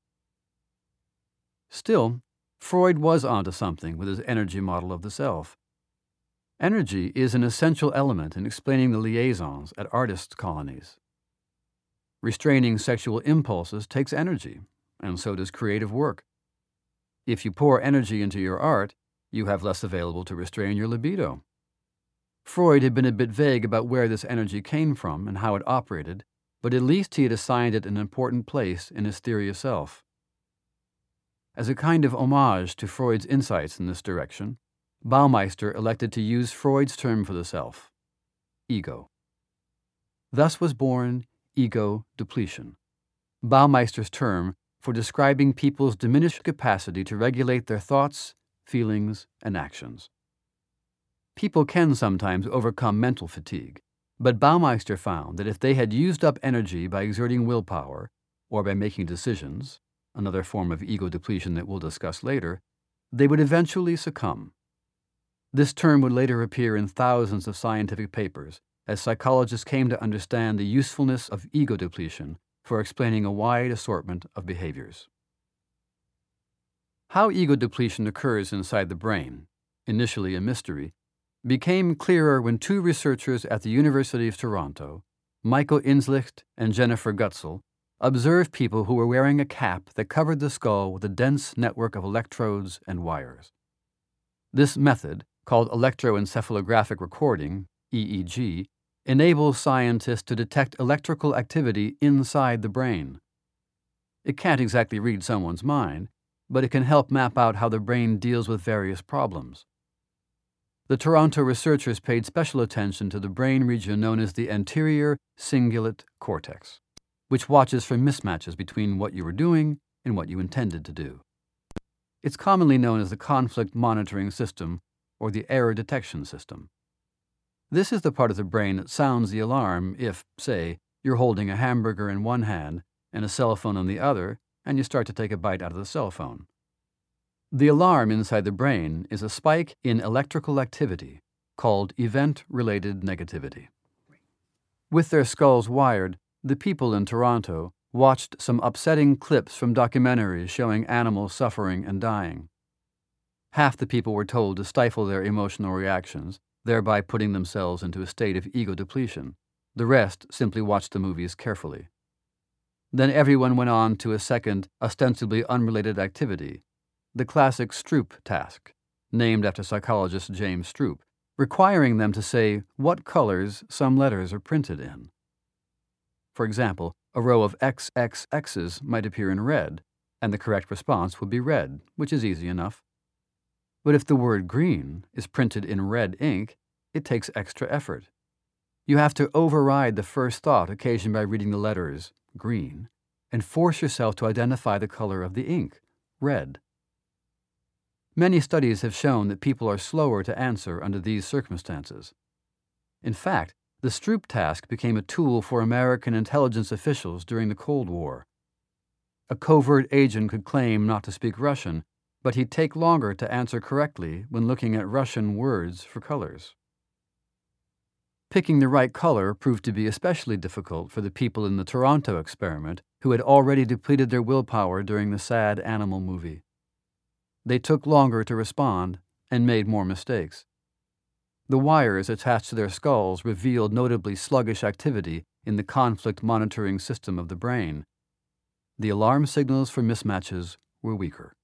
Still, 1.69 2.21
Freud 2.59 2.97
was 2.97 3.23
onto 3.23 3.51
something 3.51 3.97
with 3.97 4.07
his 4.07 4.21
energy 4.21 4.61
model 4.61 4.91
of 4.91 5.03
the 5.03 5.11
self. 5.11 5.55
Energy 6.59 7.11
is 7.15 7.35
an 7.35 7.43
essential 7.43 7.91
element 7.93 8.37
in 8.37 8.45
explaining 8.45 8.91
the 8.91 8.97
liaisons 8.97 9.73
at 9.77 9.87
artist 9.91 10.37
colonies. 10.37 10.95
Restraining 12.21 12.77
sexual 12.77 13.19
impulses 13.19 13.85
takes 13.85 14.13
energy, 14.13 14.61
and 15.01 15.19
so 15.19 15.35
does 15.35 15.51
creative 15.51 15.91
work. 15.91 16.23
If 17.27 17.43
you 17.43 17.51
pour 17.51 17.81
energy 17.81 18.21
into 18.21 18.39
your 18.39 18.57
art, 18.57 18.95
you 19.31 19.47
have 19.47 19.63
less 19.63 19.83
available 19.83 20.23
to 20.23 20.35
restrain 20.35 20.77
your 20.77 20.87
libido. 20.87 21.43
Freud 22.45 22.83
had 22.83 22.93
been 22.93 23.05
a 23.05 23.11
bit 23.11 23.31
vague 23.31 23.65
about 23.65 23.87
where 23.87 24.07
this 24.07 24.25
energy 24.29 24.61
came 24.61 24.95
from 24.95 25.27
and 25.27 25.39
how 25.39 25.55
it 25.55 25.63
operated, 25.67 26.23
but 26.61 26.73
at 26.73 26.83
least 26.83 27.15
he 27.15 27.23
had 27.23 27.33
assigned 27.33 27.75
it 27.75 27.85
an 27.85 27.97
important 27.97 28.47
place 28.47 28.91
in 28.91 29.03
his 29.03 29.19
theory 29.19 29.49
of 29.49 29.57
self. 29.57 30.03
As 31.53 31.67
a 31.67 31.75
kind 31.75 32.05
of 32.05 32.15
homage 32.15 32.77
to 32.77 32.87
Freud's 32.87 33.25
insights 33.25 33.77
in 33.77 33.87
this 33.87 34.01
direction, 34.01 34.57
Baumeister 35.03 35.73
elected 35.75 36.11
to 36.13 36.21
use 36.21 36.51
Freud's 36.51 36.95
term 36.95 37.25
for 37.25 37.33
the 37.33 37.45
self 37.45 37.91
ego. 38.69 39.09
Thus 40.31 40.59
was 40.59 40.73
born 40.73 41.25
ego 41.55 42.05
depletion, 42.17 42.75
Baumeister's 43.43 44.09
term 44.09 44.55
for 44.81 44.93
describing 44.93 45.53
people's 45.53 45.95
diminished 45.95 46.43
capacity 46.43 47.03
to 47.03 47.17
regulate 47.17 47.67
their 47.67 47.79
thoughts, 47.79 48.35
feelings, 48.65 49.27
and 49.41 49.55
actions. 49.55 50.09
People 51.35 51.65
can 51.65 51.95
sometimes 51.95 52.47
overcome 52.47 52.99
mental 52.99 53.27
fatigue, 53.27 53.81
but 54.19 54.39
Baumeister 54.39 54.97
found 54.97 55.37
that 55.37 55.47
if 55.47 55.59
they 55.59 55.73
had 55.73 55.93
used 55.93 56.23
up 56.23 56.39
energy 56.41 56.87
by 56.87 57.03
exerting 57.03 57.45
willpower 57.45 58.09
or 58.49 58.63
by 58.63 58.73
making 58.73 59.05
decisions, 59.05 59.79
another 60.15 60.43
form 60.43 60.71
of 60.71 60.81
ego 60.81 61.09
depletion 61.09 61.53
that 61.55 61.67
we'll 61.67 61.79
discuss 61.79 62.23
later, 62.23 62.61
they 63.11 63.27
would 63.27 63.39
eventually 63.39 63.95
succumb. 63.95 64.53
This 65.55 65.71
term 65.71 66.01
would 66.01 66.11
later 66.11 66.41
appear 66.41 66.75
in 66.75 66.89
thousands 66.89 67.47
of 67.47 67.55
scientific 67.55 68.11
papers 68.11 68.59
as 68.87 68.99
psychologists 68.99 69.63
came 69.63 69.87
to 69.87 70.03
understand 70.03 70.59
the 70.59 70.65
usefulness 70.65 71.29
of 71.29 71.45
ego 71.53 71.77
depletion 71.77 72.39
for 72.65 72.81
explaining 72.81 73.23
a 73.23 73.31
wide 73.31 73.71
assortment 73.71 74.25
of 74.35 74.45
behaviors. 74.45 75.07
How 77.11 77.31
ego 77.31 77.55
depletion 77.55 78.05
occurs 78.05 78.51
inside 78.51 78.89
the 78.89 78.95
brain, 78.95 79.47
initially 79.87 80.35
a 80.35 80.41
mystery, 80.41 80.91
became 81.47 81.95
clearer 81.95 82.41
when 82.41 82.57
two 82.57 82.81
researchers 82.81 83.45
at 83.45 83.61
the 83.61 83.69
University 83.69 84.27
of 84.27 84.35
Toronto, 84.35 85.05
Michael 85.41 85.79
Inzlicht 85.79 86.43
and 86.57 86.73
Jennifer 86.73 87.13
Gutsell, 87.13 87.61
observed 88.01 88.51
people 88.51 88.83
who 88.83 88.95
were 88.95 89.07
wearing 89.07 89.39
a 89.39 89.45
cap 89.45 89.89
that 89.95 90.09
covered 90.09 90.41
the 90.41 90.49
skull 90.49 90.91
with 90.91 91.05
a 91.05 91.15
dense 91.23 91.55
network 91.55 91.95
of 91.95 92.03
electrodes 92.03 92.81
and 92.85 93.05
wires. 93.05 93.53
This 94.51 94.75
method, 94.75 95.23
called 95.45 95.69
electroencephalographic 95.69 96.99
recording, 96.99 97.67
EEG, 97.93 98.65
enables 99.05 99.59
scientists 99.59 100.23
to 100.23 100.35
detect 100.35 100.75
electrical 100.79 101.35
activity 101.35 101.95
inside 102.01 102.61
the 102.61 102.69
brain. 102.69 103.19
It 104.23 104.37
can't 104.37 104.59
exactly 104.59 104.99
read 104.99 105.23
someone's 105.23 105.63
mind, 105.63 106.09
but 106.49 106.63
it 106.63 106.69
can 106.69 106.83
help 106.83 107.11
map 107.11 107.37
out 107.37 107.57
how 107.57 107.69
the 107.69 107.79
brain 107.79 108.17
deals 108.17 108.47
with 108.47 108.61
various 108.61 109.01
problems. 109.01 109.65
The 110.87 110.97
Toronto 110.97 111.41
researchers 111.41 111.99
paid 111.99 112.25
special 112.25 112.61
attention 112.61 113.09
to 113.11 113.19
the 113.19 113.29
brain 113.29 113.63
region 113.63 113.99
known 113.99 114.19
as 114.19 114.33
the 114.33 114.51
anterior 114.51 115.17
cingulate 115.37 116.01
cortex, 116.19 116.79
which 117.27 117.49
watches 117.49 117.85
for 117.85 117.97
mismatches 117.97 118.55
between 118.55 118.97
what 118.97 119.13
you 119.13 119.23
were 119.23 119.31
doing 119.31 119.79
and 120.03 120.15
what 120.15 120.29
you 120.29 120.39
intended 120.39 120.85
to 120.85 120.91
do. 120.91 121.21
It's 122.23 122.37
commonly 122.37 122.77
known 122.77 122.99
as 123.01 123.09
the 123.11 123.17
conflict 123.17 123.75
monitoring 123.75 124.31
system 124.31 124.81
or 125.19 125.31
the 125.31 125.45
error 125.49 125.73
detection 125.73 126.25
system. 126.25 126.69
This 127.71 127.91
is 127.91 128.01
the 128.01 128.11
part 128.11 128.31
of 128.31 128.37
the 128.37 128.43
brain 128.43 128.77
that 128.77 128.89
sounds 128.89 129.31
the 129.31 129.39
alarm 129.39 129.95
if, 129.97 130.23
say, 130.37 130.79
you're 131.03 131.15
holding 131.15 131.49
a 131.49 131.55
hamburger 131.55 132.09
in 132.09 132.23
one 132.23 132.43
hand 132.43 132.83
and 133.11 133.25
a 133.25 133.29
cell 133.29 133.55
phone 133.55 133.77
in 133.77 133.87
the 133.87 133.99
other, 133.99 134.39
and 134.65 134.77
you 134.77 134.83
start 134.83 135.07
to 135.07 135.13
take 135.13 135.31
a 135.31 135.37
bite 135.37 135.61
out 135.61 135.71
of 135.71 135.77
the 135.77 135.85
cell 135.85 136.11
phone. 136.11 136.47
The 137.51 137.67
alarm 137.67 138.11
inside 138.11 138.43
the 138.43 138.51
brain 138.51 139.07
is 139.09 139.21
a 139.21 139.29
spike 139.29 139.75
in 139.83 139.99
electrical 139.99 140.59
activity 140.59 141.21
called 141.57 141.93
event 141.97 142.43
related 142.49 143.01
negativity. 143.01 143.67
With 144.91 145.09
their 145.09 145.25
skulls 145.25 145.69
wired, 145.69 146.17
the 146.43 146.55
people 146.55 146.93
in 146.93 147.05
Toronto 147.05 147.73
watched 147.93 148.41
some 148.41 148.59
upsetting 148.59 149.15
clips 149.15 149.55
from 149.55 149.73
documentaries 149.73 150.49
showing 150.49 150.85
animals 150.85 151.33
suffering 151.33 151.85
and 151.85 152.01
dying. 152.01 152.49
Half 153.55 153.77
the 153.77 153.87
people 153.87 154.13
were 154.13 154.25
told 154.25 154.57
to 154.57 154.65
stifle 154.65 155.05
their 155.05 155.23
emotional 155.23 155.71
reactions, 155.71 156.41
thereby 156.65 156.99
putting 156.99 157.31
themselves 157.31 157.83
into 157.83 158.01
a 158.01 158.05
state 158.05 158.35
of 158.35 158.49
ego 158.53 158.75
depletion. 158.75 159.37
The 159.73 159.85
rest 159.85 160.27
simply 160.29 160.61
watched 160.61 160.91
the 160.91 160.99
movies 160.99 161.35
carefully. 161.35 161.87
Then 162.91 163.09
everyone 163.09 163.55
went 163.55 163.69
on 163.69 163.95
to 163.97 164.11
a 164.11 164.19
second, 164.19 164.67
ostensibly 164.81 165.45
unrelated 165.45 165.97
activity 165.97 166.63
the 167.15 167.23
classic 167.23 167.71
Stroop 167.71 168.11
task, 168.25 168.73
named 169.09 169.45
after 169.45 169.63
psychologist 169.63 170.33
James 170.33 170.67
Stroop, 170.67 170.99
requiring 171.37 171.95
them 171.95 172.11
to 172.11 172.21
say 172.21 172.63
what 172.75 173.05
colors 173.05 173.63
some 173.69 173.95
letters 173.95 174.33
are 174.33 174.41
printed 174.41 174.81
in. 174.81 175.11
For 176.33 176.45
example, 176.45 176.93
a 177.13 177.21
row 177.21 177.41
of 177.41 177.57
XXX's 177.59 178.83
might 178.83 179.05
appear 179.05 179.31
in 179.31 179.39
red, 179.39 179.81
and 180.21 180.33
the 180.33 180.37
correct 180.37 180.69
response 180.69 181.21
would 181.21 181.29
be 181.29 181.39
red, 181.39 181.79
which 181.95 182.11
is 182.11 182.25
easy 182.25 182.49
enough. 182.49 182.83
But 183.85 183.93
if 183.93 184.03
the 184.03 184.15
word 184.15 184.47
green 184.47 185.05
is 185.13 185.27
printed 185.27 185.63
in 185.63 185.87
red 185.87 186.17
ink, 186.19 186.57
it 186.95 187.05
takes 187.05 187.29
extra 187.35 187.71
effort. 187.71 188.09
You 188.87 188.97
have 188.97 189.13
to 189.13 189.29
override 189.35 189.95
the 189.95 190.01
first 190.03 190.41
thought 190.41 190.71
occasioned 190.71 191.13
by 191.13 191.21
reading 191.21 191.51
the 191.51 191.57
letters, 191.57 192.11
green, 192.35 192.89
and 193.31 193.45
force 193.45 193.83
yourself 193.83 194.15
to 194.15 194.25
identify 194.25 194.79
the 194.79 194.87
color 194.87 195.21
of 195.21 195.35
the 195.35 195.43
ink, 195.43 195.81
red. 196.19 196.59
Many 198.15 198.39
studies 198.39 198.81
have 198.81 198.95
shown 198.95 199.27
that 199.27 199.39
people 199.39 199.69
are 199.69 199.77
slower 199.77 200.23
to 200.23 200.39
answer 200.39 200.83
under 200.83 200.99
these 200.99 201.27
circumstances. 201.27 202.15
In 203.03 203.13
fact, 203.13 203.53
the 203.81 203.89
Stroop 203.89 204.25
task 204.25 204.67
became 204.67 204.97
a 204.97 205.03
tool 205.03 205.43
for 205.43 205.61
American 205.61 206.15
intelligence 206.15 206.71
officials 206.71 207.23
during 207.23 207.49
the 207.49 207.55
Cold 207.55 207.89
War. 207.89 208.25
A 209.29 209.35
covert 209.35 209.87
agent 209.91 210.31
could 210.31 210.43
claim 210.43 210.87
not 210.87 211.03
to 211.03 211.11
speak 211.11 211.37
Russian, 211.37 211.83
but 212.25 212.33
he'd 212.33 212.49
take 212.49 212.75
longer 212.75 213.13
to 213.13 213.31
answer 213.31 213.61
correctly 213.61 214.25
when 214.31 214.47
looking 214.47 214.75
at 214.75 214.87
Russian 214.87 215.35
words 215.35 215.83
for 215.83 216.01
colors. 216.01 216.55
Picking 218.31 218.57
the 218.57 218.67
right 218.67 218.91
color 218.91 219.35
proved 219.35 219.63
to 219.65 219.71
be 219.71 219.85
especially 219.85 220.35
difficult 220.35 220.91
for 220.91 221.01
the 221.01 221.11
people 221.11 221.45
in 221.45 221.57
the 221.57 221.63
Toronto 221.63 222.17
experiment 222.17 222.81
who 223.03 223.11
had 223.11 223.21
already 223.21 223.63
depleted 223.63 224.09
their 224.09 224.23
willpower 224.23 224.81
during 224.81 225.11
the 225.11 225.19
sad 225.19 225.59
animal 225.59 225.99
movie. 225.99 226.41
They 227.45 227.59
took 227.59 227.85
longer 227.85 228.23
to 228.23 228.35
respond 228.35 228.97
and 229.29 229.45
made 229.45 229.67
more 229.67 229.85
mistakes. 229.85 230.47
The 231.47 231.59
wires 231.59 232.09
attached 232.09 232.49
to 232.49 232.55
their 232.55 232.69
skulls 232.69 233.23
revealed 233.23 233.71
notably 233.71 234.15
sluggish 234.15 234.63
activity 234.63 235.25
in 235.45 235.57
the 235.57 235.63
conflict 235.63 236.23
monitoring 236.23 236.79
system 236.79 237.19
of 237.19 237.27
the 237.27 237.35
brain. 237.35 237.85
The 238.79 238.89
alarm 238.89 239.27
signals 239.27 239.69
for 239.69 239.83
mismatches 239.83 240.57
were 240.81 240.95
weaker. 240.95 241.35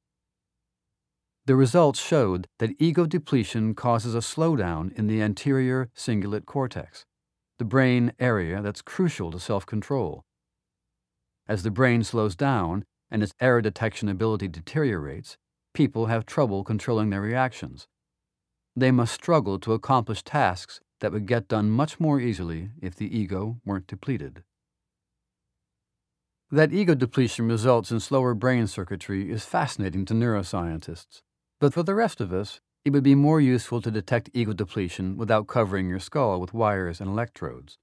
The 1.52 1.58
results 1.58 2.00
showed 2.00 2.48
that 2.60 2.74
ego 2.80 3.06
depletion 3.06 3.76
causes 3.76 4.16
a 4.16 4.20
slowdown 4.20 4.98
in 4.98 5.08
the 5.08 5.22
anterior 5.22 5.90
cingulate 5.94 6.46
cortex, 6.46 7.06
the 7.60 7.66
brain 7.66 8.14
area 8.20 8.62
that's 8.62 8.82
crucial 8.82 9.32
to 9.32 9.38
self 9.38 9.66
control. 9.66 10.24
As 11.50 11.64
the 11.64 11.70
brain 11.70 12.06
slows 12.06 12.38
down 12.38 12.86
and 13.10 13.22
its 13.22 13.34
error 13.42 13.62
detection 13.62 14.08
ability 14.08 14.48
deteriorates, 14.48 15.36
people 15.74 16.06
have 16.06 16.26
trouble 16.26 16.64
controlling 16.64 17.10
their 17.10 17.20
reactions. 17.20 17.86
They 18.74 18.92
must 18.92 19.14
struggle 19.14 19.60
to 19.60 19.74
accomplish 19.74 20.24
tasks 20.24 20.80
that 21.02 21.12
would 21.12 21.26
get 21.26 21.50
done 21.50 21.70
much 21.70 22.00
more 22.00 22.22
easily 22.22 22.70
if 22.82 22.96
the 22.96 23.14
ego 23.14 23.60
weren't 23.66 23.88
depleted. 23.88 24.44
That 26.50 26.72
ego 26.72 26.96
depletion 26.96 27.50
results 27.50 27.92
in 27.92 28.00
slower 28.00 28.34
brain 28.36 28.68
circuitry 28.68 29.30
is 29.30 29.44
fascinating 29.44 30.06
to 30.06 30.14
neuroscientists. 30.14 31.22
But 31.62 31.74
for 31.74 31.84
the 31.84 31.96
rest 31.96 32.20
of 32.20 32.34
us, 32.34 32.60
it 32.84 32.90
would 32.92 33.04
be 33.04 33.16
more 33.16 33.40
useful 33.40 33.82
to 33.84 33.90
detect 33.90 34.30
ego 34.34 34.52
depletion 34.52 35.16
without 35.16 35.48
covering 35.48 35.88
your 35.88 36.00
skull 36.00 36.42
with 36.42 36.54
wires 36.54 37.00
and 37.00 37.10
electrodes. 37.10 37.78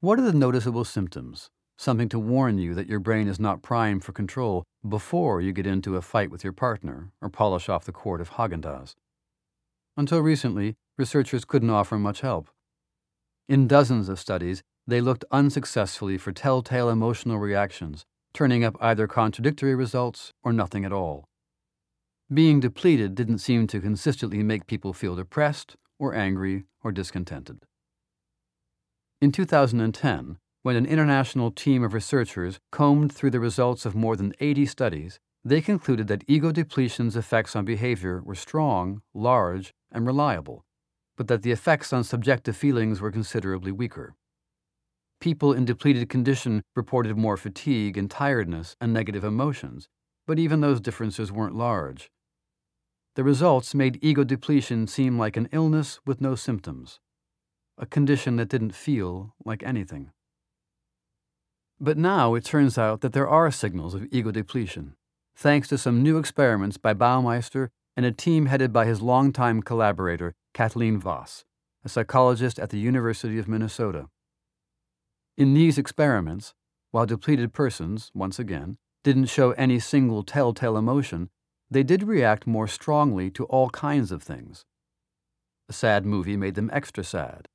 What 0.00 0.18
are 0.18 0.22
the 0.22 0.34
noticeable 0.34 0.84
symptoms? 0.84 1.48
something 1.78 2.08
to 2.08 2.18
warn 2.18 2.58
you 2.58 2.74
that 2.74 2.88
your 2.88 2.98
brain 2.98 3.28
is 3.28 3.38
not 3.38 3.62
primed 3.62 4.02
for 4.04 4.12
control 4.12 4.64
before 4.86 5.40
you 5.40 5.52
get 5.52 5.66
into 5.66 5.94
a 5.94 6.02
fight 6.02 6.28
with 6.28 6.42
your 6.42 6.52
partner 6.52 7.12
or 7.22 7.30
polish 7.30 7.68
off 7.68 7.84
the 7.84 7.92
quart 7.92 8.20
of 8.20 8.30
Haagen-Dazs. 8.30 8.94
Until 9.96 10.20
recently, 10.20 10.74
researchers 10.96 11.44
couldn't 11.44 11.70
offer 11.70 11.96
much 11.96 12.20
help. 12.20 12.50
In 13.48 13.68
dozens 13.68 14.08
of 14.08 14.18
studies, 14.18 14.62
they 14.88 15.00
looked 15.00 15.24
unsuccessfully 15.30 16.18
for 16.18 16.32
telltale 16.32 16.90
emotional 16.90 17.38
reactions, 17.38 18.04
turning 18.34 18.64
up 18.64 18.76
either 18.80 19.06
contradictory 19.06 19.76
results 19.76 20.32
or 20.42 20.52
nothing 20.52 20.84
at 20.84 20.92
all. 20.92 21.27
Being 22.30 22.60
depleted 22.60 23.14
didn't 23.14 23.38
seem 23.38 23.66
to 23.68 23.80
consistently 23.80 24.42
make 24.42 24.66
people 24.66 24.92
feel 24.92 25.16
depressed 25.16 25.76
or 25.98 26.14
angry 26.14 26.64
or 26.84 26.92
discontented. 26.92 27.64
In 29.22 29.32
2010, 29.32 30.36
when 30.62 30.76
an 30.76 30.84
international 30.84 31.50
team 31.50 31.82
of 31.82 31.94
researchers 31.94 32.60
combed 32.70 33.14
through 33.14 33.30
the 33.30 33.40
results 33.40 33.86
of 33.86 33.94
more 33.94 34.14
than 34.14 34.34
80 34.40 34.66
studies, 34.66 35.18
they 35.42 35.62
concluded 35.62 36.06
that 36.08 36.22
ego 36.26 36.52
depletion's 36.52 37.16
effects 37.16 37.56
on 37.56 37.64
behavior 37.64 38.20
were 38.22 38.34
strong, 38.34 39.00
large, 39.14 39.72
and 39.90 40.06
reliable, 40.06 40.66
but 41.16 41.28
that 41.28 41.40
the 41.40 41.50
effects 41.50 41.94
on 41.94 42.04
subjective 42.04 42.54
feelings 42.54 43.00
were 43.00 43.10
considerably 43.10 43.72
weaker. 43.72 44.14
People 45.18 45.54
in 45.54 45.64
depleted 45.64 46.10
condition 46.10 46.62
reported 46.76 47.16
more 47.16 47.38
fatigue 47.38 47.96
and 47.96 48.10
tiredness 48.10 48.76
and 48.82 48.92
negative 48.92 49.24
emotions, 49.24 49.88
but 50.26 50.38
even 50.38 50.60
those 50.60 50.82
differences 50.82 51.32
weren't 51.32 51.54
large. 51.54 52.10
The 53.18 53.24
results 53.24 53.74
made 53.74 53.98
ego 54.00 54.22
depletion 54.22 54.86
seem 54.86 55.18
like 55.18 55.36
an 55.36 55.48
illness 55.50 55.98
with 56.06 56.20
no 56.20 56.36
symptoms, 56.36 57.00
a 57.76 57.84
condition 57.84 58.36
that 58.36 58.48
didn't 58.48 58.76
feel 58.76 59.34
like 59.44 59.64
anything. 59.64 60.12
But 61.80 61.98
now 61.98 62.36
it 62.36 62.44
turns 62.44 62.78
out 62.78 63.00
that 63.00 63.14
there 63.14 63.28
are 63.28 63.50
signals 63.50 63.92
of 63.92 64.06
ego 64.12 64.30
depletion, 64.30 64.94
thanks 65.34 65.66
to 65.66 65.78
some 65.78 66.00
new 66.00 66.16
experiments 66.16 66.76
by 66.76 66.94
Baumeister 66.94 67.70
and 67.96 68.06
a 68.06 68.12
team 68.12 68.46
headed 68.46 68.72
by 68.72 68.86
his 68.86 69.02
longtime 69.02 69.62
collaborator, 69.62 70.36
Kathleen 70.54 71.02
Vohs, 71.02 71.42
a 71.84 71.88
psychologist 71.88 72.60
at 72.60 72.70
the 72.70 72.78
University 72.78 73.40
of 73.40 73.48
Minnesota. 73.48 74.06
In 75.36 75.54
these 75.54 75.76
experiments, 75.76 76.54
while 76.92 77.04
depleted 77.04 77.52
persons, 77.52 78.12
once 78.14 78.38
again, 78.38 78.78
didn't 79.02 79.26
show 79.26 79.50
any 79.54 79.80
single 79.80 80.22
telltale 80.22 80.76
emotion, 80.76 81.30
they 81.70 81.82
did 81.82 82.02
react 82.02 82.46
more 82.46 82.66
strongly 82.66 83.30
to 83.30 83.44
all 83.44 83.70
kinds 83.70 84.10
of 84.10 84.22
things. 84.22 84.64
A 85.68 85.72
sad 85.72 86.06
movie 86.06 86.36
made 86.36 86.54
them 86.54 86.70
extra 86.72 87.04
sad. 87.04 87.48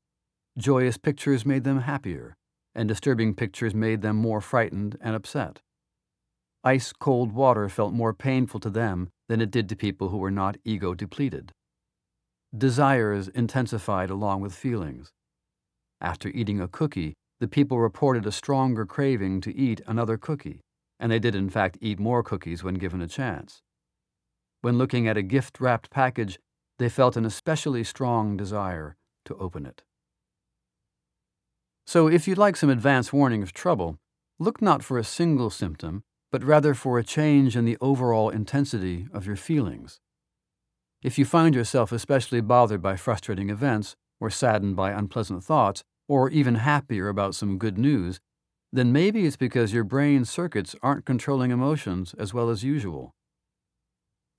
Joyous 0.58 0.97
pictures 0.97 1.45
made 1.45 1.63
them 1.63 1.82
happier 1.82 2.36
and 2.76 2.88
disturbing 2.88 3.34
pictures 3.34 3.73
made 3.76 4.02
them 4.02 4.15
more 4.15 4.41
frightened 4.41 4.97
and 5.02 5.15
upset. 5.15 5.62
ice 6.63 6.93
cold 6.93 7.34
water 7.34 7.67
felt 7.67 7.93
more 7.93 8.13
painful 8.13 8.60
to 8.60 8.69
them 8.69 9.10
than 9.28 9.41
it 9.41 9.52
did 9.52 9.67
to 9.67 9.76
people 9.76 10.10
who 10.10 10.17
were 10.17 10.32
not 10.32 10.58
ego 10.63 10.93
depleted. 10.93 11.52
Desires 12.58 13.28
intensified 13.28 14.10
along 14.10 14.39
with 14.39 14.56
feelings. 14.56 15.12
After 15.99 16.30
eating 16.30 16.62
a 16.62 16.67
cookie, 16.67 17.13
the 17.39 17.47
people 17.47 17.80
reported 17.80 18.26
a 18.26 18.32
stronger 18.32 18.86
craving 18.86 19.41
to 19.41 19.56
eat 19.56 19.82
another 19.86 20.17
cookie, 20.17 20.62
and 20.99 21.12
they 21.12 21.19
did 21.19 21.36
in 21.36 21.49
fact 21.49 21.78
eat 21.82 21.99
more 21.99 22.23
cookies 22.23 22.63
when 22.63 22.76
given 22.76 23.02
a 23.02 23.08
chance. 23.08 23.62
When 24.63 24.78
looking 24.78 25.10
at 25.10 25.17
a 25.17 25.21
gift 25.21 25.60
wrapped 25.60 25.89
package, 25.89 26.39
they 26.80 26.88
felt 26.88 27.17
an 27.17 27.26
especially 27.26 27.84
strong 27.84 28.38
desire 28.38 28.95
to 29.26 29.36
open 29.36 29.65
it. 29.65 29.84
So, 31.86 32.08
if 32.08 32.30
you'd 32.30 32.38
like 32.38 32.56
some 32.56 32.69
advance 32.69 33.12
warning 33.12 33.43
of 33.43 33.52
trouble, 33.52 33.97
look 34.39 34.62
not 34.62 34.82
for 34.82 34.97
a 34.97 35.04
single 35.04 35.49
symptom, 35.49 36.06
but 36.32 36.45
rather 36.45 36.73
for 36.73 36.97
a 36.97 37.04
change 37.04 37.58
in 37.58 37.65
the 37.65 37.78
overall 37.82 38.30
intensity 38.30 39.08
of 39.12 39.28
your 39.28 39.36
feelings. 39.36 39.99
If 41.02 41.19
you 41.19 41.26
find 41.26 41.54
yourself 41.54 41.91
especially 41.91 42.39
bothered 42.39 42.82
by 42.82 42.95
frustrating 42.95 43.49
events, 43.49 43.97
or 44.21 44.30
saddened 44.30 44.78
by 44.78 44.91
unpleasant 44.91 45.43
thoughts, 45.43 45.84
or 46.08 46.30
even 46.30 46.56
happier 46.56 47.10
about 47.10 47.36
some 47.36 47.58
good 47.58 47.78
news, 47.78 48.21
then 48.71 48.93
maybe 48.93 49.26
it's 49.26 49.36
because 49.36 49.73
your 49.73 49.84
brain 49.84 50.23
circuits 50.23 50.73
aren't 50.82 51.04
controlling 51.04 51.52
emotions 51.52 52.15
as 52.17 52.34
well 52.34 52.49
as 52.49 52.63
usual. 52.63 53.13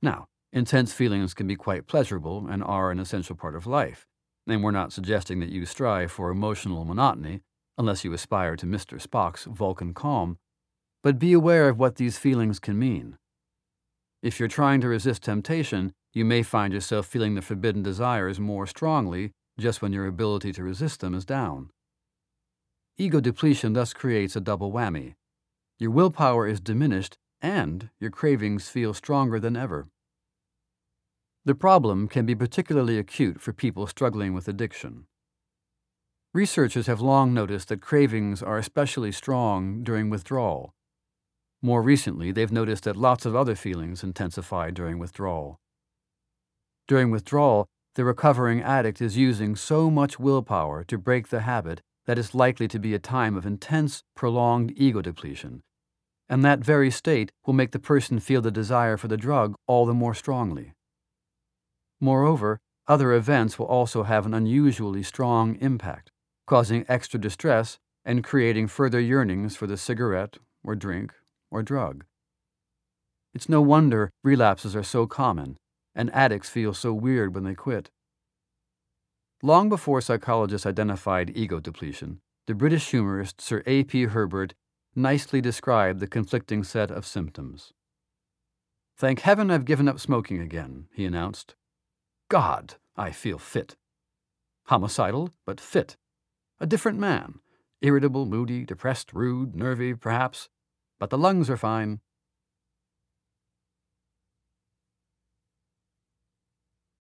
Now, 0.04 0.26
intense 0.52 0.92
feelings 0.92 1.32
can 1.32 1.46
be 1.46 1.56
quite 1.56 1.86
pleasurable 1.86 2.46
and 2.46 2.62
are 2.62 2.90
an 2.90 2.98
essential 2.98 3.34
part 3.34 3.56
of 3.56 3.66
life, 3.66 4.06
and 4.46 4.62
we're 4.62 4.70
not 4.70 4.92
suggesting 4.92 5.40
that 5.40 5.48
you 5.48 5.64
strive 5.64 6.12
for 6.12 6.30
emotional 6.30 6.84
monotony, 6.84 7.40
unless 7.78 8.04
you 8.04 8.12
aspire 8.12 8.54
to 8.56 8.66
Mr. 8.66 9.00
Spock's 9.00 9.44
Vulcan 9.46 9.94
calm, 9.94 10.36
but 11.02 11.18
be 11.18 11.32
aware 11.32 11.70
of 11.70 11.78
what 11.78 11.96
these 11.96 12.18
feelings 12.18 12.60
can 12.60 12.78
mean. 12.78 13.16
If 14.22 14.38
you're 14.38 14.46
trying 14.46 14.82
to 14.82 14.88
resist 14.88 15.22
temptation, 15.22 15.94
you 16.12 16.26
may 16.26 16.42
find 16.42 16.74
yourself 16.74 17.06
feeling 17.06 17.34
the 17.34 17.40
forbidden 17.40 17.82
desires 17.82 18.38
more 18.38 18.66
strongly 18.66 19.32
just 19.58 19.80
when 19.80 19.94
your 19.94 20.06
ability 20.06 20.52
to 20.52 20.62
resist 20.62 21.00
them 21.00 21.14
is 21.14 21.24
down. 21.24 21.70
Ego 22.98 23.20
depletion 23.20 23.72
thus 23.72 23.94
creates 23.94 24.36
a 24.36 24.40
double 24.40 24.70
whammy. 24.70 25.14
Your 25.78 25.90
willpower 25.90 26.46
is 26.46 26.60
diminished, 26.60 27.16
and 27.40 27.88
your 27.98 28.10
cravings 28.10 28.68
feel 28.68 28.92
stronger 28.92 29.40
than 29.40 29.56
ever. 29.56 29.88
The 31.46 31.54
problem 31.54 32.08
can 32.08 32.24
be 32.24 32.34
particularly 32.34 32.98
acute 32.98 33.38
for 33.38 33.52
people 33.52 33.86
struggling 33.86 34.32
with 34.32 34.48
addiction. 34.48 35.04
Researchers 36.32 36.86
have 36.86 37.02
long 37.02 37.34
noticed 37.34 37.68
that 37.68 37.82
cravings 37.82 38.42
are 38.42 38.56
especially 38.56 39.12
strong 39.12 39.82
during 39.82 40.08
withdrawal. 40.08 40.72
More 41.60 41.82
recently, 41.82 42.32
they've 42.32 42.50
noticed 42.50 42.84
that 42.84 42.96
lots 42.96 43.26
of 43.26 43.36
other 43.36 43.54
feelings 43.54 44.02
intensify 44.02 44.70
during 44.70 44.98
withdrawal. 44.98 45.60
During 46.88 47.10
withdrawal, 47.10 47.66
the 47.94 48.04
recovering 48.04 48.62
addict 48.62 49.02
is 49.02 49.18
using 49.18 49.54
so 49.54 49.90
much 49.90 50.18
willpower 50.18 50.82
to 50.84 50.98
break 50.98 51.28
the 51.28 51.40
habit 51.40 51.82
that 52.06 52.18
it's 52.18 52.34
likely 52.34 52.68
to 52.68 52.78
be 52.78 52.94
a 52.94 52.98
time 52.98 53.36
of 53.36 53.44
intense, 53.44 54.02
prolonged 54.16 54.72
ego 54.76 55.02
depletion, 55.02 55.60
and 56.26 56.42
that 56.42 56.60
very 56.60 56.90
state 56.90 57.30
will 57.46 57.54
make 57.54 57.72
the 57.72 57.78
person 57.78 58.18
feel 58.18 58.40
the 58.40 58.50
desire 58.50 58.96
for 58.96 59.08
the 59.08 59.18
drug 59.18 59.54
all 59.66 59.84
the 59.84 59.94
more 59.94 60.14
strongly. 60.14 60.72
Moreover, 62.04 62.60
other 62.86 63.14
events 63.14 63.58
will 63.58 63.64
also 63.64 64.02
have 64.02 64.26
an 64.26 64.34
unusually 64.34 65.02
strong 65.02 65.56
impact, 65.62 66.10
causing 66.46 66.84
extra 66.86 67.18
distress 67.18 67.78
and 68.04 68.22
creating 68.22 68.66
further 68.66 69.00
yearnings 69.00 69.56
for 69.56 69.66
the 69.66 69.78
cigarette 69.78 70.36
or 70.62 70.74
drink 70.74 71.14
or 71.50 71.62
drug. 71.62 72.04
It's 73.32 73.48
no 73.48 73.62
wonder 73.62 74.10
relapses 74.22 74.76
are 74.76 74.82
so 74.82 75.06
common 75.06 75.56
and 75.94 76.14
addicts 76.14 76.50
feel 76.50 76.74
so 76.74 76.92
weird 76.92 77.34
when 77.34 77.44
they 77.44 77.54
quit. 77.54 77.88
Long 79.42 79.70
before 79.70 80.02
psychologists 80.02 80.66
identified 80.66 81.34
ego 81.34 81.58
depletion, 81.58 82.20
the 82.46 82.54
British 82.54 82.90
humorist 82.90 83.40
Sir 83.40 83.62
A.P. 83.64 84.04
Herbert 84.12 84.52
nicely 84.94 85.40
described 85.40 86.00
the 86.00 86.06
conflicting 86.06 86.64
set 86.64 86.90
of 86.90 87.06
symptoms. 87.06 87.72
Thank 88.94 89.20
heaven 89.20 89.50
I've 89.50 89.64
given 89.64 89.88
up 89.88 89.98
smoking 89.98 90.42
again, 90.42 90.88
he 90.92 91.06
announced. 91.06 91.54
God, 92.34 92.74
I 92.96 93.12
feel 93.12 93.38
fit. 93.38 93.76
Homicidal, 94.64 95.30
but 95.46 95.60
fit. 95.60 95.96
A 96.58 96.66
different 96.66 96.98
man. 96.98 97.38
Irritable, 97.80 98.26
moody, 98.26 98.64
depressed, 98.64 99.12
rude, 99.12 99.54
nervy, 99.54 99.94
perhaps. 99.94 100.48
But 100.98 101.10
the 101.10 101.16
lungs 101.16 101.48
are 101.48 101.56
fine. 101.56 102.00